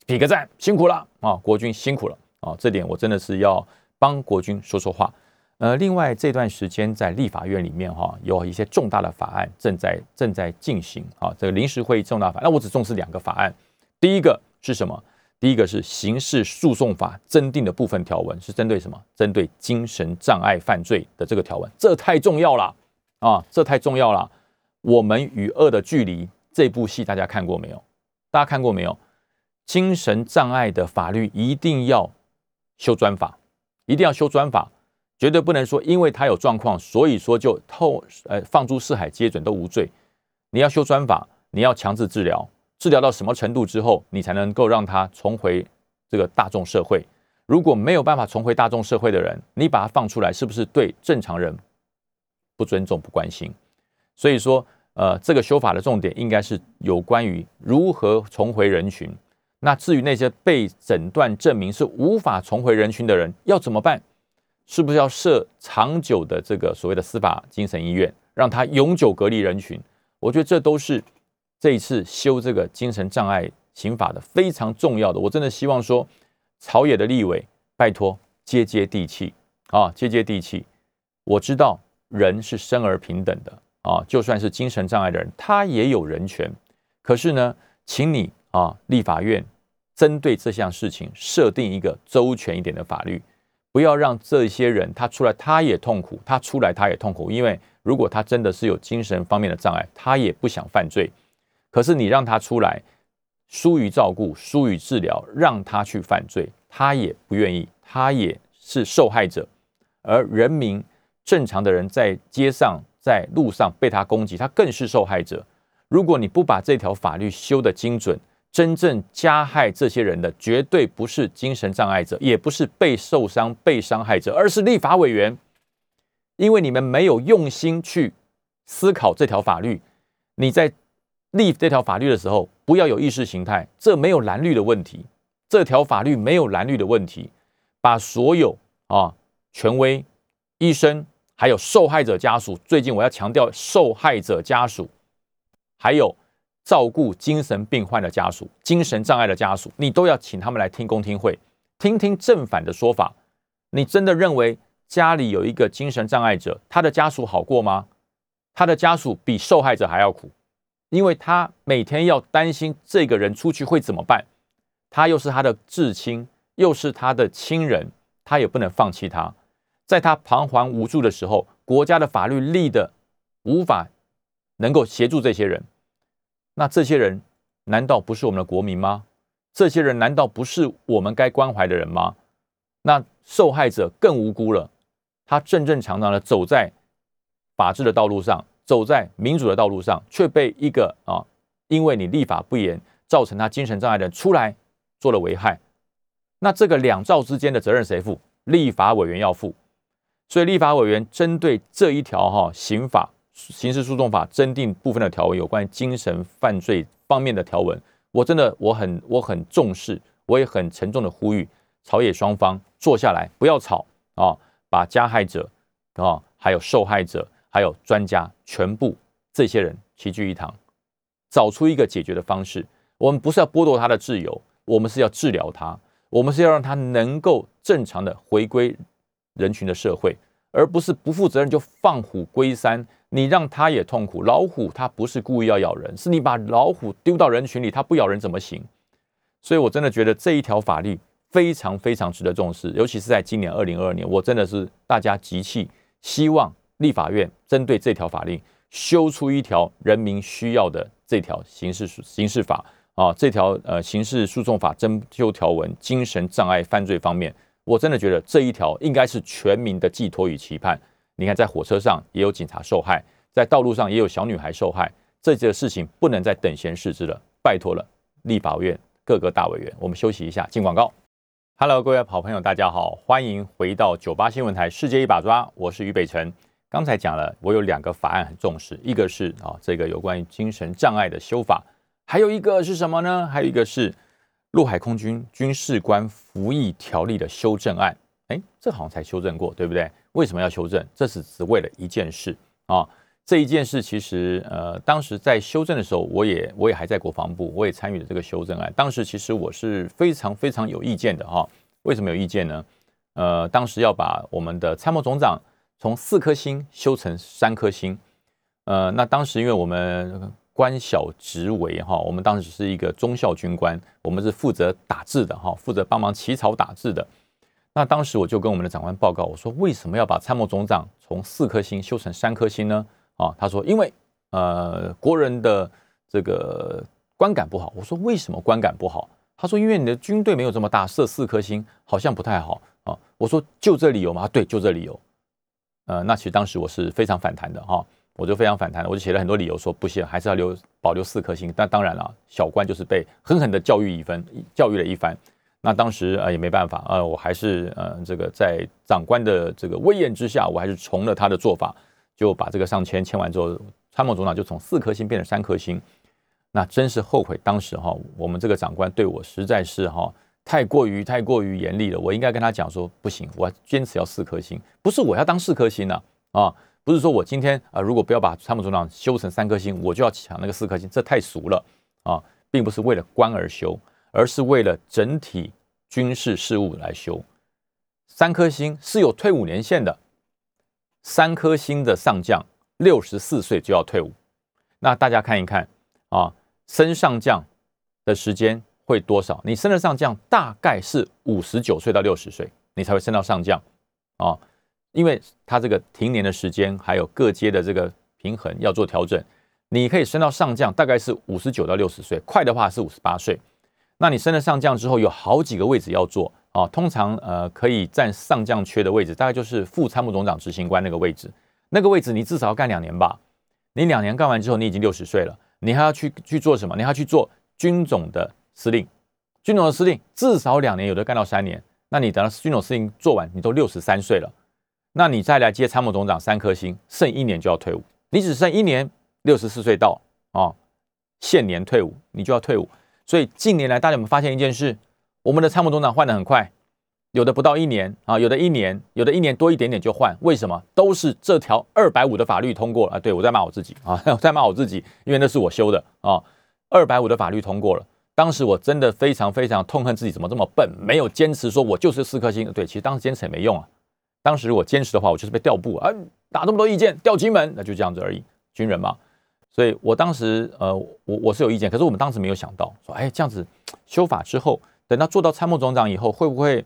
[0.07, 3.67] 比个赞，辛苦了啊，国军辛苦了啊，这点我真的是要
[3.99, 5.13] 帮国军说说话。
[5.59, 11.33] 呃，另外这段时间在立法院里面哈，有一些重大的法案正在正在进行啊。
[11.39, 13.55] 这个临时会议重大法，那我只重视两个法案。
[14.01, 15.03] 第一个是什么？
[15.41, 19.01] 第一个是刑事诉讼法增订的部分条文，是针对什么？
[19.15, 22.75] 针对精神障碍犯罪的这个条文，这太重要了
[23.21, 23.45] 啊！
[23.51, 24.31] 这太重要了。
[24.81, 27.83] 我们与恶的距离这部戏大家看过没有？
[28.31, 28.99] 大家看过没有？
[29.67, 32.11] 精神障碍的法律一定要
[32.79, 33.39] 修专法，
[33.87, 34.71] 一定要修专法。
[35.17, 39.89] 绝对不能说，因为他有状况，所以说就透呃放诸四海皆准都无罪。
[40.51, 42.47] 你要修专法，你要强制治疗，
[42.79, 45.65] 治疗到什么程度之后，你才能够让他重回
[46.11, 47.03] 这个大众社会？
[47.47, 51.57] 如果没有办法重回大众社会的人，你把他放出来，是不是对正常人
[52.57, 53.53] 不尊重、不关心？
[54.17, 59.11] 所以说，呃，这个修法的重点应该是有关于如何重回人群。
[59.65, 64.01] 那至于那些被诊断证明是无法重回人群的人，要怎么办？
[64.67, 69.81] 是不是要设长久的这个所谓的司法精神医院，让他永久隔离人群？
[70.21, 71.03] 我觉得这都是
[71.59, 75.19] 这一次修这个精神障碍刑法的非常重要的。
[75.19, 76.07] 我真的希望说，
[76.61, 77.43] 朝野的立委
[77.75, 79.33] 拜托接接地气
[79.69, 80.67] 啊，接接地气。
[81.25, 86.51] 我知道人是生而平等的啊，就算是精神障碍的人，他也有人权。
[87.03, 87.55] 可是呢，
[87.87, 89.45] 请你啊，立法院
[89.95, 93.23] 针对这项事情设定一个周全一点的法律。
[93.73, 101.11] 不要让这些人他出来他也痛苦，他出来他也痛苦，因为如果他真的是有精神方面的障碍，他也不想犯罪。
[101.71, 102.81] 可是你让他出来，
[103.49, 109.47] 疏于照顾，疏于治疗，让他去犯罪，他也不愿意，他也是受害者。
[110.03, 110.83] 而人民
[111.25, 115.45] 正常的人在街上、在路上被他攻击，他更是受害者。
[115.89, 118.17] 如果你不把这条法律修得精准，
[118.55, 125.37] 真正加害这些人的，绝对不是精神障碍者，也不是被受伤、被伤害者，而是立法委员。
[126.37, 128.13] 因为你们没有用心去
[128.67, 129.83] 思考这条法律，
[130.37, 130.73] 你在
[131.33, 135.05] 立这条法律的时候，不要有意识形态，这没有蓝绿的问题，
[135.49, 137.29] 这条法律没有蓝绿的问题，
[137.81, 139.13] 把所有啊
[139.53, 140.05] 权威、
[140.59, 144.89] 医生，还有受害者家属，最近我要强调受害者家属，
[145.77, 146.15] 还有
[146.65, 151.39] 照顾精神病患的家属、精神障碍的家属，你都要请他们来听公听会，
[151.79, 153.15] 听听正反的说法。
[153.71, 154.59] 你真的认为？
[154.87, 157.87] 家里有一个精神障碍者，他的家属好过吗？
[158.53, 160.31] 他的家属比受害者还要苦，
[160.91, 164.25] 因为他每天要担心这个人出去会怎么办，
[164.91, 167.91] 他又是他的至亲，又是他的亲人，
[168.25, 169.35] 他也不能放弃他。
[169.87, 172.93] 在他彷徨无助的时候，国家的法律立的
[173.45, 173.89] 无法
[174.59, 175.65] 能够协助这些人，
[176.55, 177.21] 那这些人
[177.65, 179.05] 难道不是我们的国民吗？
[179.53, 182.15] 这些人难道不是我们该关怀的人吗？
[182.83, 184.71] 那受害者更无辜了。
[185.27, 186.71] 他正正常常的走在
[187.57, 191.25] 法治的道路上，走在民主的道路上，却被一个啊，
[191.69, 194.55] 因为你立法不严，造成他精神障碍的人出来
[195.01, 195.59] 做了危害。
[196.41, 198.21] 那这个两造之间的责任谁负？
[198.45, 199.55] 立法委员要负。
[200.29, 207.79] 所以立法委员针对这一条哈刑法刑事诉讼法增订部分的条文，有关精神犯罪方面的条文，
[208.13, 211.47] 我真的我很我很重视，我也很沉重的呼吁
[211.83, 214.37] 朝野双方坐下来，不要吵啊。
[214.71, 215.49] 把加害者
[215.93, 218.97] 啊，还有受害者，还有专家，全部
[219.33, 220.53] 这些人齐聚一堂，
[221.31, 222.67] 找出一个解决的方式。
[222.99, 225.79] 我们不是要剥夺他的自由，我们是要治疗他，
[226.11, 228.77] 我们是要让他能够正常的回归
[229.35, 230.17] 人群的社会，
[230.51, 232.85] 而不是不负责任就放虎归山。
[233.15, 238.61] 你让他也痛苦，老虎它不是故意要咬人，是你把老虎丢到人群里，它不咬人怎么行？
[239.41, 240.99] 所以我真的觉得这一条法律。
[241.31, 245.69] 非常非常值得重视，尤其是在今年二零二二年，我真的是大家集气，
[246.01, 260.81] 希望立法院针对这条法令修出一条人民需要的这条刑事刑事法啊，这条呃刑事诉讼法增修条文，精神障碍犯罪方面，我真的觉得这一条应该是全民的寄托与期盼。
[261.17, 264.91] 你看，在火车上也有警察受害，在道路上也有小女孩受害，
[265.23, 267.87] 这件事情不能再等闲视之了，拜托了，
[268.23, 270.93] 立法院各个大委员，我们休息一下，进广告。
[271.57, 276.33] Hello，各位好朋友，大家好，欢迎回到九八新闻台《世界一把抓》，我是于北辰。
[276.69, 281.63] 刚才讲了，我有两个法案很重视，一个是啊，这个有关于精神障碍的修法，
[282.07, 283.25] 还有一个是什么呢？
[283.29, 283.95] 还有一个是
[284.51, 287.97] 陆海空军军事官服役条例的修正案。
[288.27, 289.89] 哎，这好像才修正过，对不对？
[290.15, 290.85] 为什么要修正？
[290.97, 292.89] 这是只为了一件事啊。
[293.27, 298.71] 这一件事其实，呃，当时在修正的时候，我也我也还在国防部，我也参与了这个修正案。
[298.77, 301.49] 当时其实我是非常非常有意见的哈。
[301.85, 302.65] 为什么有意见呢？
[303.15, 305.41] 呃，当时要把我们的参谋总长
[305.79, 307.99] 从四颗星修成三颗星。
[308.67, 317.07] 呃，那当时因为我们官小职微哈，我们当时是一个中校军官，我们是负责打字的哈，负责帮忙起草打字的。
[317.75, 322.87] 那当时我就跟我们的长官报告，我说为什么要把参谋总长从四颗星修成三颗星呢？
[323.17, 323.93] 啊，他说，因为
[324.31, 325.69] 呃，国人的
[326.09, 326.85] 这个
[327.17, 327.73] 观感不好。
[327.77, 329.09] 我说，为什么观感不好？
[329.37, 332.97] 他说，因为你的军队没有这么大，设四颗星好像不太好啊。
[333.19, 334.29] 我说，就这理由吗？
[334.29, 334.99] 对，就这理由。
[335.87, 337.85] 呃，那其实当时我是非常反弹的哈，
[338.15, 341.53] 我就非常反弹，我就写了很多理由，说不行，还是要留保留四颗星。
[341.57, 345.17] 但当然了，小官就是被狠狠的教育一番，教育了一番。
[345.65, 351.75] 那当时呃也没办法，呃，我还是呃这个在长官的这个威严之下，我还是从了他的做法。
[352.17, 353.61] 就把这个上签签完之后，
[353.91, 355.83] 参谋总长就从四颗星变成三颗星，
[356.53, 360.15] 那真是后悔当时哈，我们这个长官对我实在是哈
[360.45, 361.99] 太过于太过于严厉了。
[361.99, 371.65] 我应该跟他讲说，不行，我坚持要四颗星，不是我要当四颗星呢啊，不是说我今天啊如果不要把参谋总长修成三颗星，我就要抢那个四颗星，这太俗了
[372.05, 373.77] 啊，并不是为了官而修，
[374.13, 375.53] 而是为了整体
[375.89, 377.23] 军事事务来修。
[378.07, 379.99] 三颗星是有退伍年限的。
[381.03, 382.43] 三颗星的上将
[382.79, 384.11] 六十四岁就要退伍，
[384.79, 385.69] 那大家看一看
[386.09, 386.33] 啊，
[386.67, 387.45] 升上将
[388.05, 389.41] 的时间会多少？
[389.45, 393.61] 你升了上将，大概是五十九岁到六十岁，你才会升到上将
[394.17, 394.39] 啊，
[394.93, 399.23] 因为他这个停年的时间还有各阶的这个平衡要做调整。
[399.69, 403.39] 你可以升到上将，大概是五十九到六十岁，快的话是五十八岁。
[403.99, 406.67] 那你升了上将之后，有好几个位置要做啊。
[406.69, 411.31] 通常呃可以占上将缺的位置，大概就是副参谋总长、执行官那个位置。
[411.69, 413.19] 那个位置你至少要干两年吧？
[413.73, 416.77] 你两年干完之后，你已经六十岁了，你还要去去做什么？
[416.77, 418.87] 你还要去做军种的司令。
[419.43, 421.63] 军种的司令至少两年，有的干到三年。
[421.89, 424.33] 那你等到军种司令做完，你都六十三岁了，
[424.93, 427.83] 那你再来接参谋总长三颗星，剩一年就要退伍。
[428.11, 428.91] 你只剩一年，
[429.23, 430.01] 六十四岁到
[430.33, 430.55] 啊，
[431.21, 432.69] 限年退伍，你就要退伍。
[433.07, 434.77] 所以近年来，大家有没有发现一件事？
[435.23, 436.51] 我们的参谋总长换的很快，
[437.13, 440.17] 有的不到一年啊，有的一年，有的一年多一点点就换。
[440.21, 440.63] 为什么？
[440.75, 442.99] 都是这条二百五的法律通过了啊！
[442.99, 446.23] 对我在骂我自己啊， 在骂我自己，因为那是我修的啊。
[446.71, 452.53] 二百五的法律通过了，当时我真的非常非常痛恨自己怎么这么笨，没有坚持说我就是四颗星。
[452.53, 453.69] 对，其实当时坚持也没用啊。
[454.23, 455.91] 当时如果坚持的话，我就是被调部啊，
[456.31, 458.25] 打这么多意见调金门，那就这样子而已，
[458.55, 458.97] 军人嘛。
[459.55, 463.47] 所以我当时，呃，我我是有意见，可是我们当时没有想到，说，哎，这样子
[463.87, 466.65] 修法之后，等到做到参谋总长以后，会不会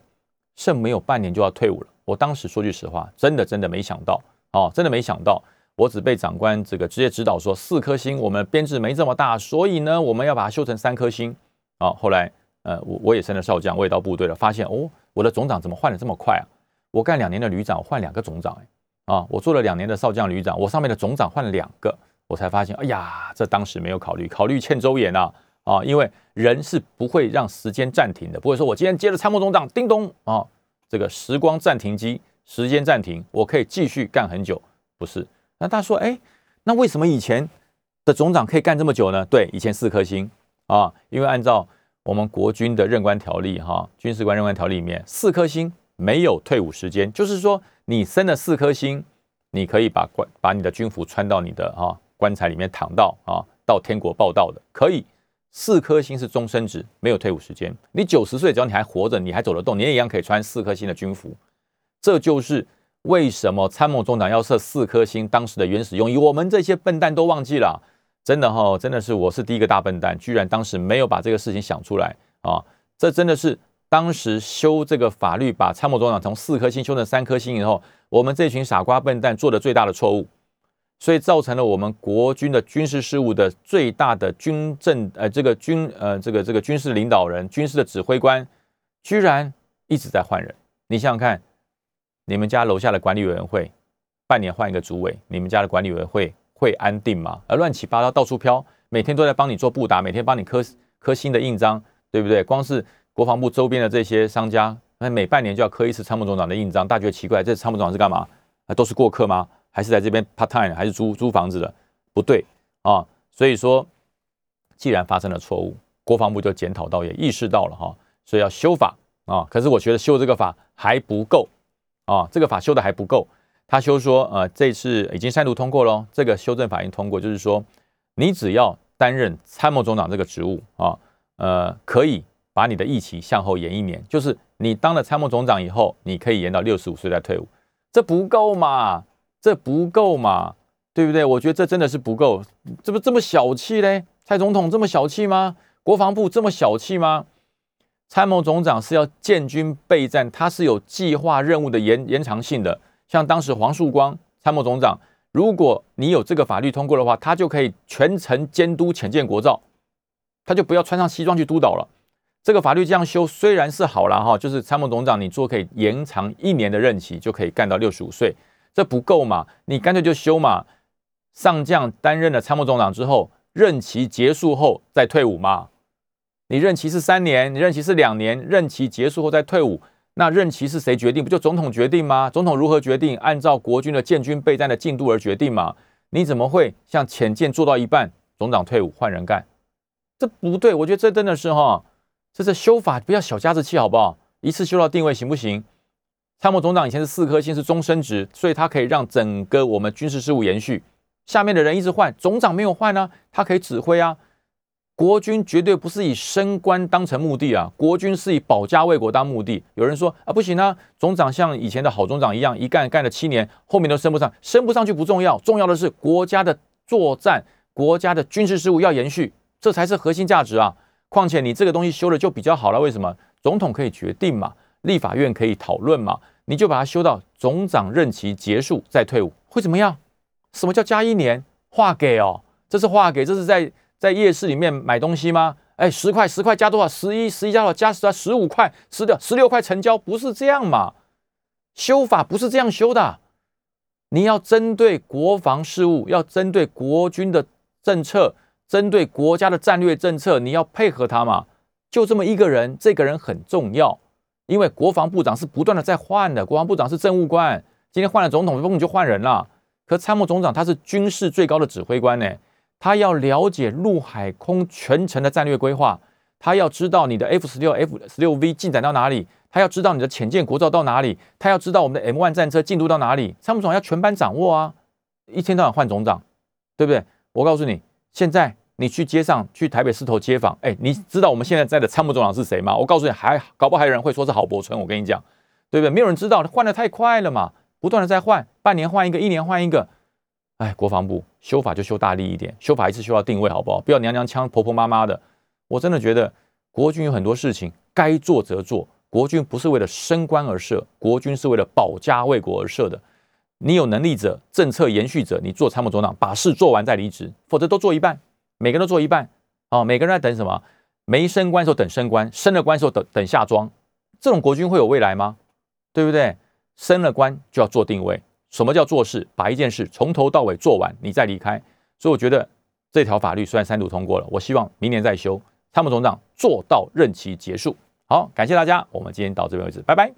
[0.56, 1.86] 剩没有半年就要退伍了？
[2.06, 4.18] 我当时说句实话，真的真的没想到，
[4.52, 5.42] 哦，真的没想到，
[5.76, 11.36] 我只被长官这个直接指导说，四颗星，我们编制没这么大，所以呢，我们要把它修成三颗星。
[11.76, 12.32] 啊，后来，
[12.62, 16.44] 呃，我我也升了少将，我也到部队了，发现，哦，我的总长怎么换的这么快啊？
[16.90, 21.96] 我干两年的旅长，换两个总长，哎，啊，我做了两年的少将旅长，我上面的总长换了两个。
[22.28, 25.32] 我才发现，哎呀，这当时没有考虑，考虑欠周延啊
[25.64, 25.82] 啊！
[25.82, 30.46] 因为人是不会让时间暂停的，不会说我今天接了参谋总长，叮咚啊，
[30.88, 34.60] 这个时光暂停机，时间暂停，我可以继续干很久，
[34.98, 35.26] 不是？
[35.58, 36.18] 那他说，哎，
[36.64, 37.48] 那为什么以前
[38.04, 39.24] 的总长可以干这么久呢？
[39.24, 40.30] 对，以前四颗星
[40.66, 41.66] 啊，因为按照
[42.02, 49.02] 我们国军的任官条例哈，军事官任官条例里面，四颗星没有退伍时间，就是说你升了四颗星，
[49.52, 51.98] 你可以把官把你的军服穿到你的哈。
[52.18, 55.02] 棺材里面躺到啊，到天国报道的可以，
[55.50, 57.74] 四颗星是终身制，没有退伍时间。
[57.92, 61.34] 你九十岁只要你还活着，你还走得动，你也一样可以穿四颗星的军服。
[62.02, 62.66] 这就是
[63.02, 66.18] 为什么参谋总长要设四颗星当时的原始用意。
[66.18, 67.80] 我们这些笨蛋都忘记了，
[68.24, 72.62] 真的哈，真的是我是第一个大笨蛋，居然当时没有把这个事情想出来啊！
[72.98, 73.58] 这真的是
[73.88, 80.26] 当时修这个法律，把参谋总长从四颗星修成三颗星以后，我们这群傻瓜笨蛋做的最大的错误。
[80.98, 88.46] 所以造成了我们国军的军事事务的最大的军政呃这个军呃这个这个军事领导人军事的指挥官，
[89.02, 89.52] 居然
[89.86, 90.54] 一直在换人。
[90.88, 91.40] 你想想看，
[92.24, 93.70] 你们家楼下的管理委员会
[94.26, 97.40] 半年换一个主委，你们家的管理委员会会安定吗？
[97.46, 100.62] 而乱七八糟到处飘，每天都在帮你做布达，每天帮你刻
[100.98, 101.80] 刻新的印章，
[102.10, 102.42] 对不对？
[102.42, 108.26] 光是国防部周边的这些商家，那每半年就要刻一次参谋总长的印章，大家觉得奇怪，这参谋总长是干嘛？
[108.66, 109.48] 啊，都是过客吗？
[109.78, 111.72] 还是在这边 part time，还是租租房子的？
[112.12, 112.44] 不对
[112.82, 113.86] 啊，所以说，
[114.76, 119.46] 既然发生了错误，国防部就检讨到，也意识到了哈，所以要修法啊。
[119.48, 121.48] 可是我觉得修这个法还不够
[122.06, 123.24] 啊，这个法修的还不够。
[123.68, 127.64] 他修说，呃，这次已经三读通过了，这个修正法已经通过，就是说，
[128.16, 130.98] 你只要担任参谋总长这个职务啊，
[131.36, 137.46] 呃，可以把你的役期向后延一年，就是你当了参谋总长以后，你可以延到六十五岁再退伍，
[137.92, 139.04] 这不够嘛？
[139.40, 140.54] 这不够嘛，
[140.92, 141.24] 对不对？
[141.24, 142.42] 我觉得这真的是不够，
[142.82, 144.04] 这不这么小气嘞？
[144.24, 145.56] 蔡总统这么小气吗？
[145.82, 147.26] 国防部这么小气吗？
[148.08, 152.80] 参谋总长是要建军备战，他是有计划任务的延延长性的。
[153.06, 154.98] 像当时黄树光参谋总长，
[155.30, 159.60] 如果你有这个法律通过的话，他就可以全程监督潜舰国造，
[160.44, 161.86] 他就不要穿上西装去督导了。
[162.42, 168.34] 这个法律这样修虽然是好了哈，就是参谋总长你做可以延长一年的任期，就可以干到六十五岁。
[168.78, 169.44] 这不够嘛？
[169.64, 170.64] 你干脆就休嘛。
[171.34, 175.70] 上将担任了参谋总长之后，任期结束后再退伍嘛。
[176.46, 179.82] 你任期是三年，你任期是两年，任期结束后再退伍，
[180.14, 181.24] 那任期是谁决定？
[181.24, 182.30] 不就总统决定吗？
[182.30, 183.16] 总统如何决定？
[183.16, 185.74] 按照国军的建军备战的进度而决定嘛。
[186.10, 188.08] 你怎么会像潜舰做到一半，
[188.38, 189.44] 总长退伍换人干？
[190.20, 191.82] 这不对，我觉得这真的是哈，
[192.32, 194.16] 这是修法不要小家子气好不好？
[194.40, 195.64] 一次修到定位行不行？
[196.40, 200.80] 参谋总长以前是四颗星，是终身职，所以他可以让整个我们军事事务延续。
[201.26, 204.16] 下面的人一直换，总长没有换呢，他可以指挥啊。
[204.94, 209.62] 国军绝对不是以升官当成目的啊，国军是以保家卫国当目的。
[209.74, 220.76] 有人说啊，不行啊，总长像以前的好总长一样，一干干了七年，后面都升不上，升不上去不重要，重要的是国家的作战，国家的军事事务要延续，这才是核心价值啊。
[221.08, 223.16] 况且你这个东西修了就比较好了，为什么？
[223.42, 224.52] 总统可以决定嘛。
[224.82, 226.18] 立法院可以讨论嘛？
[226.46, 229.96] 你就把它修到总长任期结束再退伍，会怎么样？
[230.52, 231.44] 什么叫加一年？
[231.70, 235.56] 划给哦，这是划给，这是在在夜市里面买东西吗？
[235.76, 236.88] 哎，十块十块加多少？
[236.88, 237.72] 十一十一加多少？
[237.72, 240.94] 加十十五块，十六十六块成交，不是这样嘛？
[241.74, 243.18] 修法不是这样修的。
[244.08, 247.44] 你要针对国防事务，要针对国军的
[247.82, 248.34] 政策，
[248.66, 251.46] 针对国家的战略政策，你要配合他嘛？
[251.90, 253.98] 就这么一个人，这个人很重要，
[254.48, 259.46] 因为国防部长是不断的在换的，国防部长是政务官，今天换了总统，不你就换人了。
[259.86, 262.30] 可参谋总长他是军事最高的指挥官呢，
[262.80, 266.00] 他要了解陆海空全程的战略规划，
[266.38, 269.28] 他要知道你的 F 十六、F 十六 V 进展到哪里。
[269.50, 274.74] 他要知道你的潜舰国造到哪里，他要知道我们的 M1 战车进度到哪里，参谋长要全班掌握啊！
[275.32, 276.22] 一天到晚换总长，
[276.76, 277.02] 对不对？
[277.32, 277.80] 我告诉你，
[278.12, 282.76] 现在你去街上去台北市头街访，哎，你知道我们现在在的参谋总长是谁吗？
[282.76, 285.22] 我告诉你，还搞不好还有人会说是郝柏村，我跟你讲，
[285.68, 285.90] 对不对？
[285.90, 289.88] 没有人知道，换的太快了嘛，不断的在换，半年换一个，一年换一个，
[290.58, 293.80] 哎，国防部修法就修大力一点，修法一次修到定位，好不好？
[293.80, 295.20] 不要娘娘腔、婆婆妈妈的。
[295.66, 296.32] 我真的觉得
[296.70, 298.86] 国军有很多事情该做则做。
[299.10, 303.00] 国军不是为了升官而设，国军是为了保家卫国而设的。
[303.58, 308.20] 你有能力者、政策延续者，你做参谋总长，把事做完再离职，否则都做一半，
[308.58, 309.30] 每个人都做一半。
[309.70, 310.62] 哦，每个人在等什么？
[311.04, 313.70] 没升官的时候等升官，升了官的时候等等下庄。
[314.20, 315.36] 这种国军会有未来吗？
[315.92, 316.36] 对不对？
[316.76, 318.22] 升了官就要做定位。
[318.50, 319.26] 什么叫做事？
[319.34, 321.60] 把一件事从头到尾做完，你再离开。
[321.98, 322.48] 所以我觉得
[322.92, 325.40] 这条法律虽然三读通过了，我希望明年再修。
[325.72, 327.76] 参谋总长做到任期结束。
[328.06, 330.12] 好，感谢大家，我们今天到这边为止，拜拜。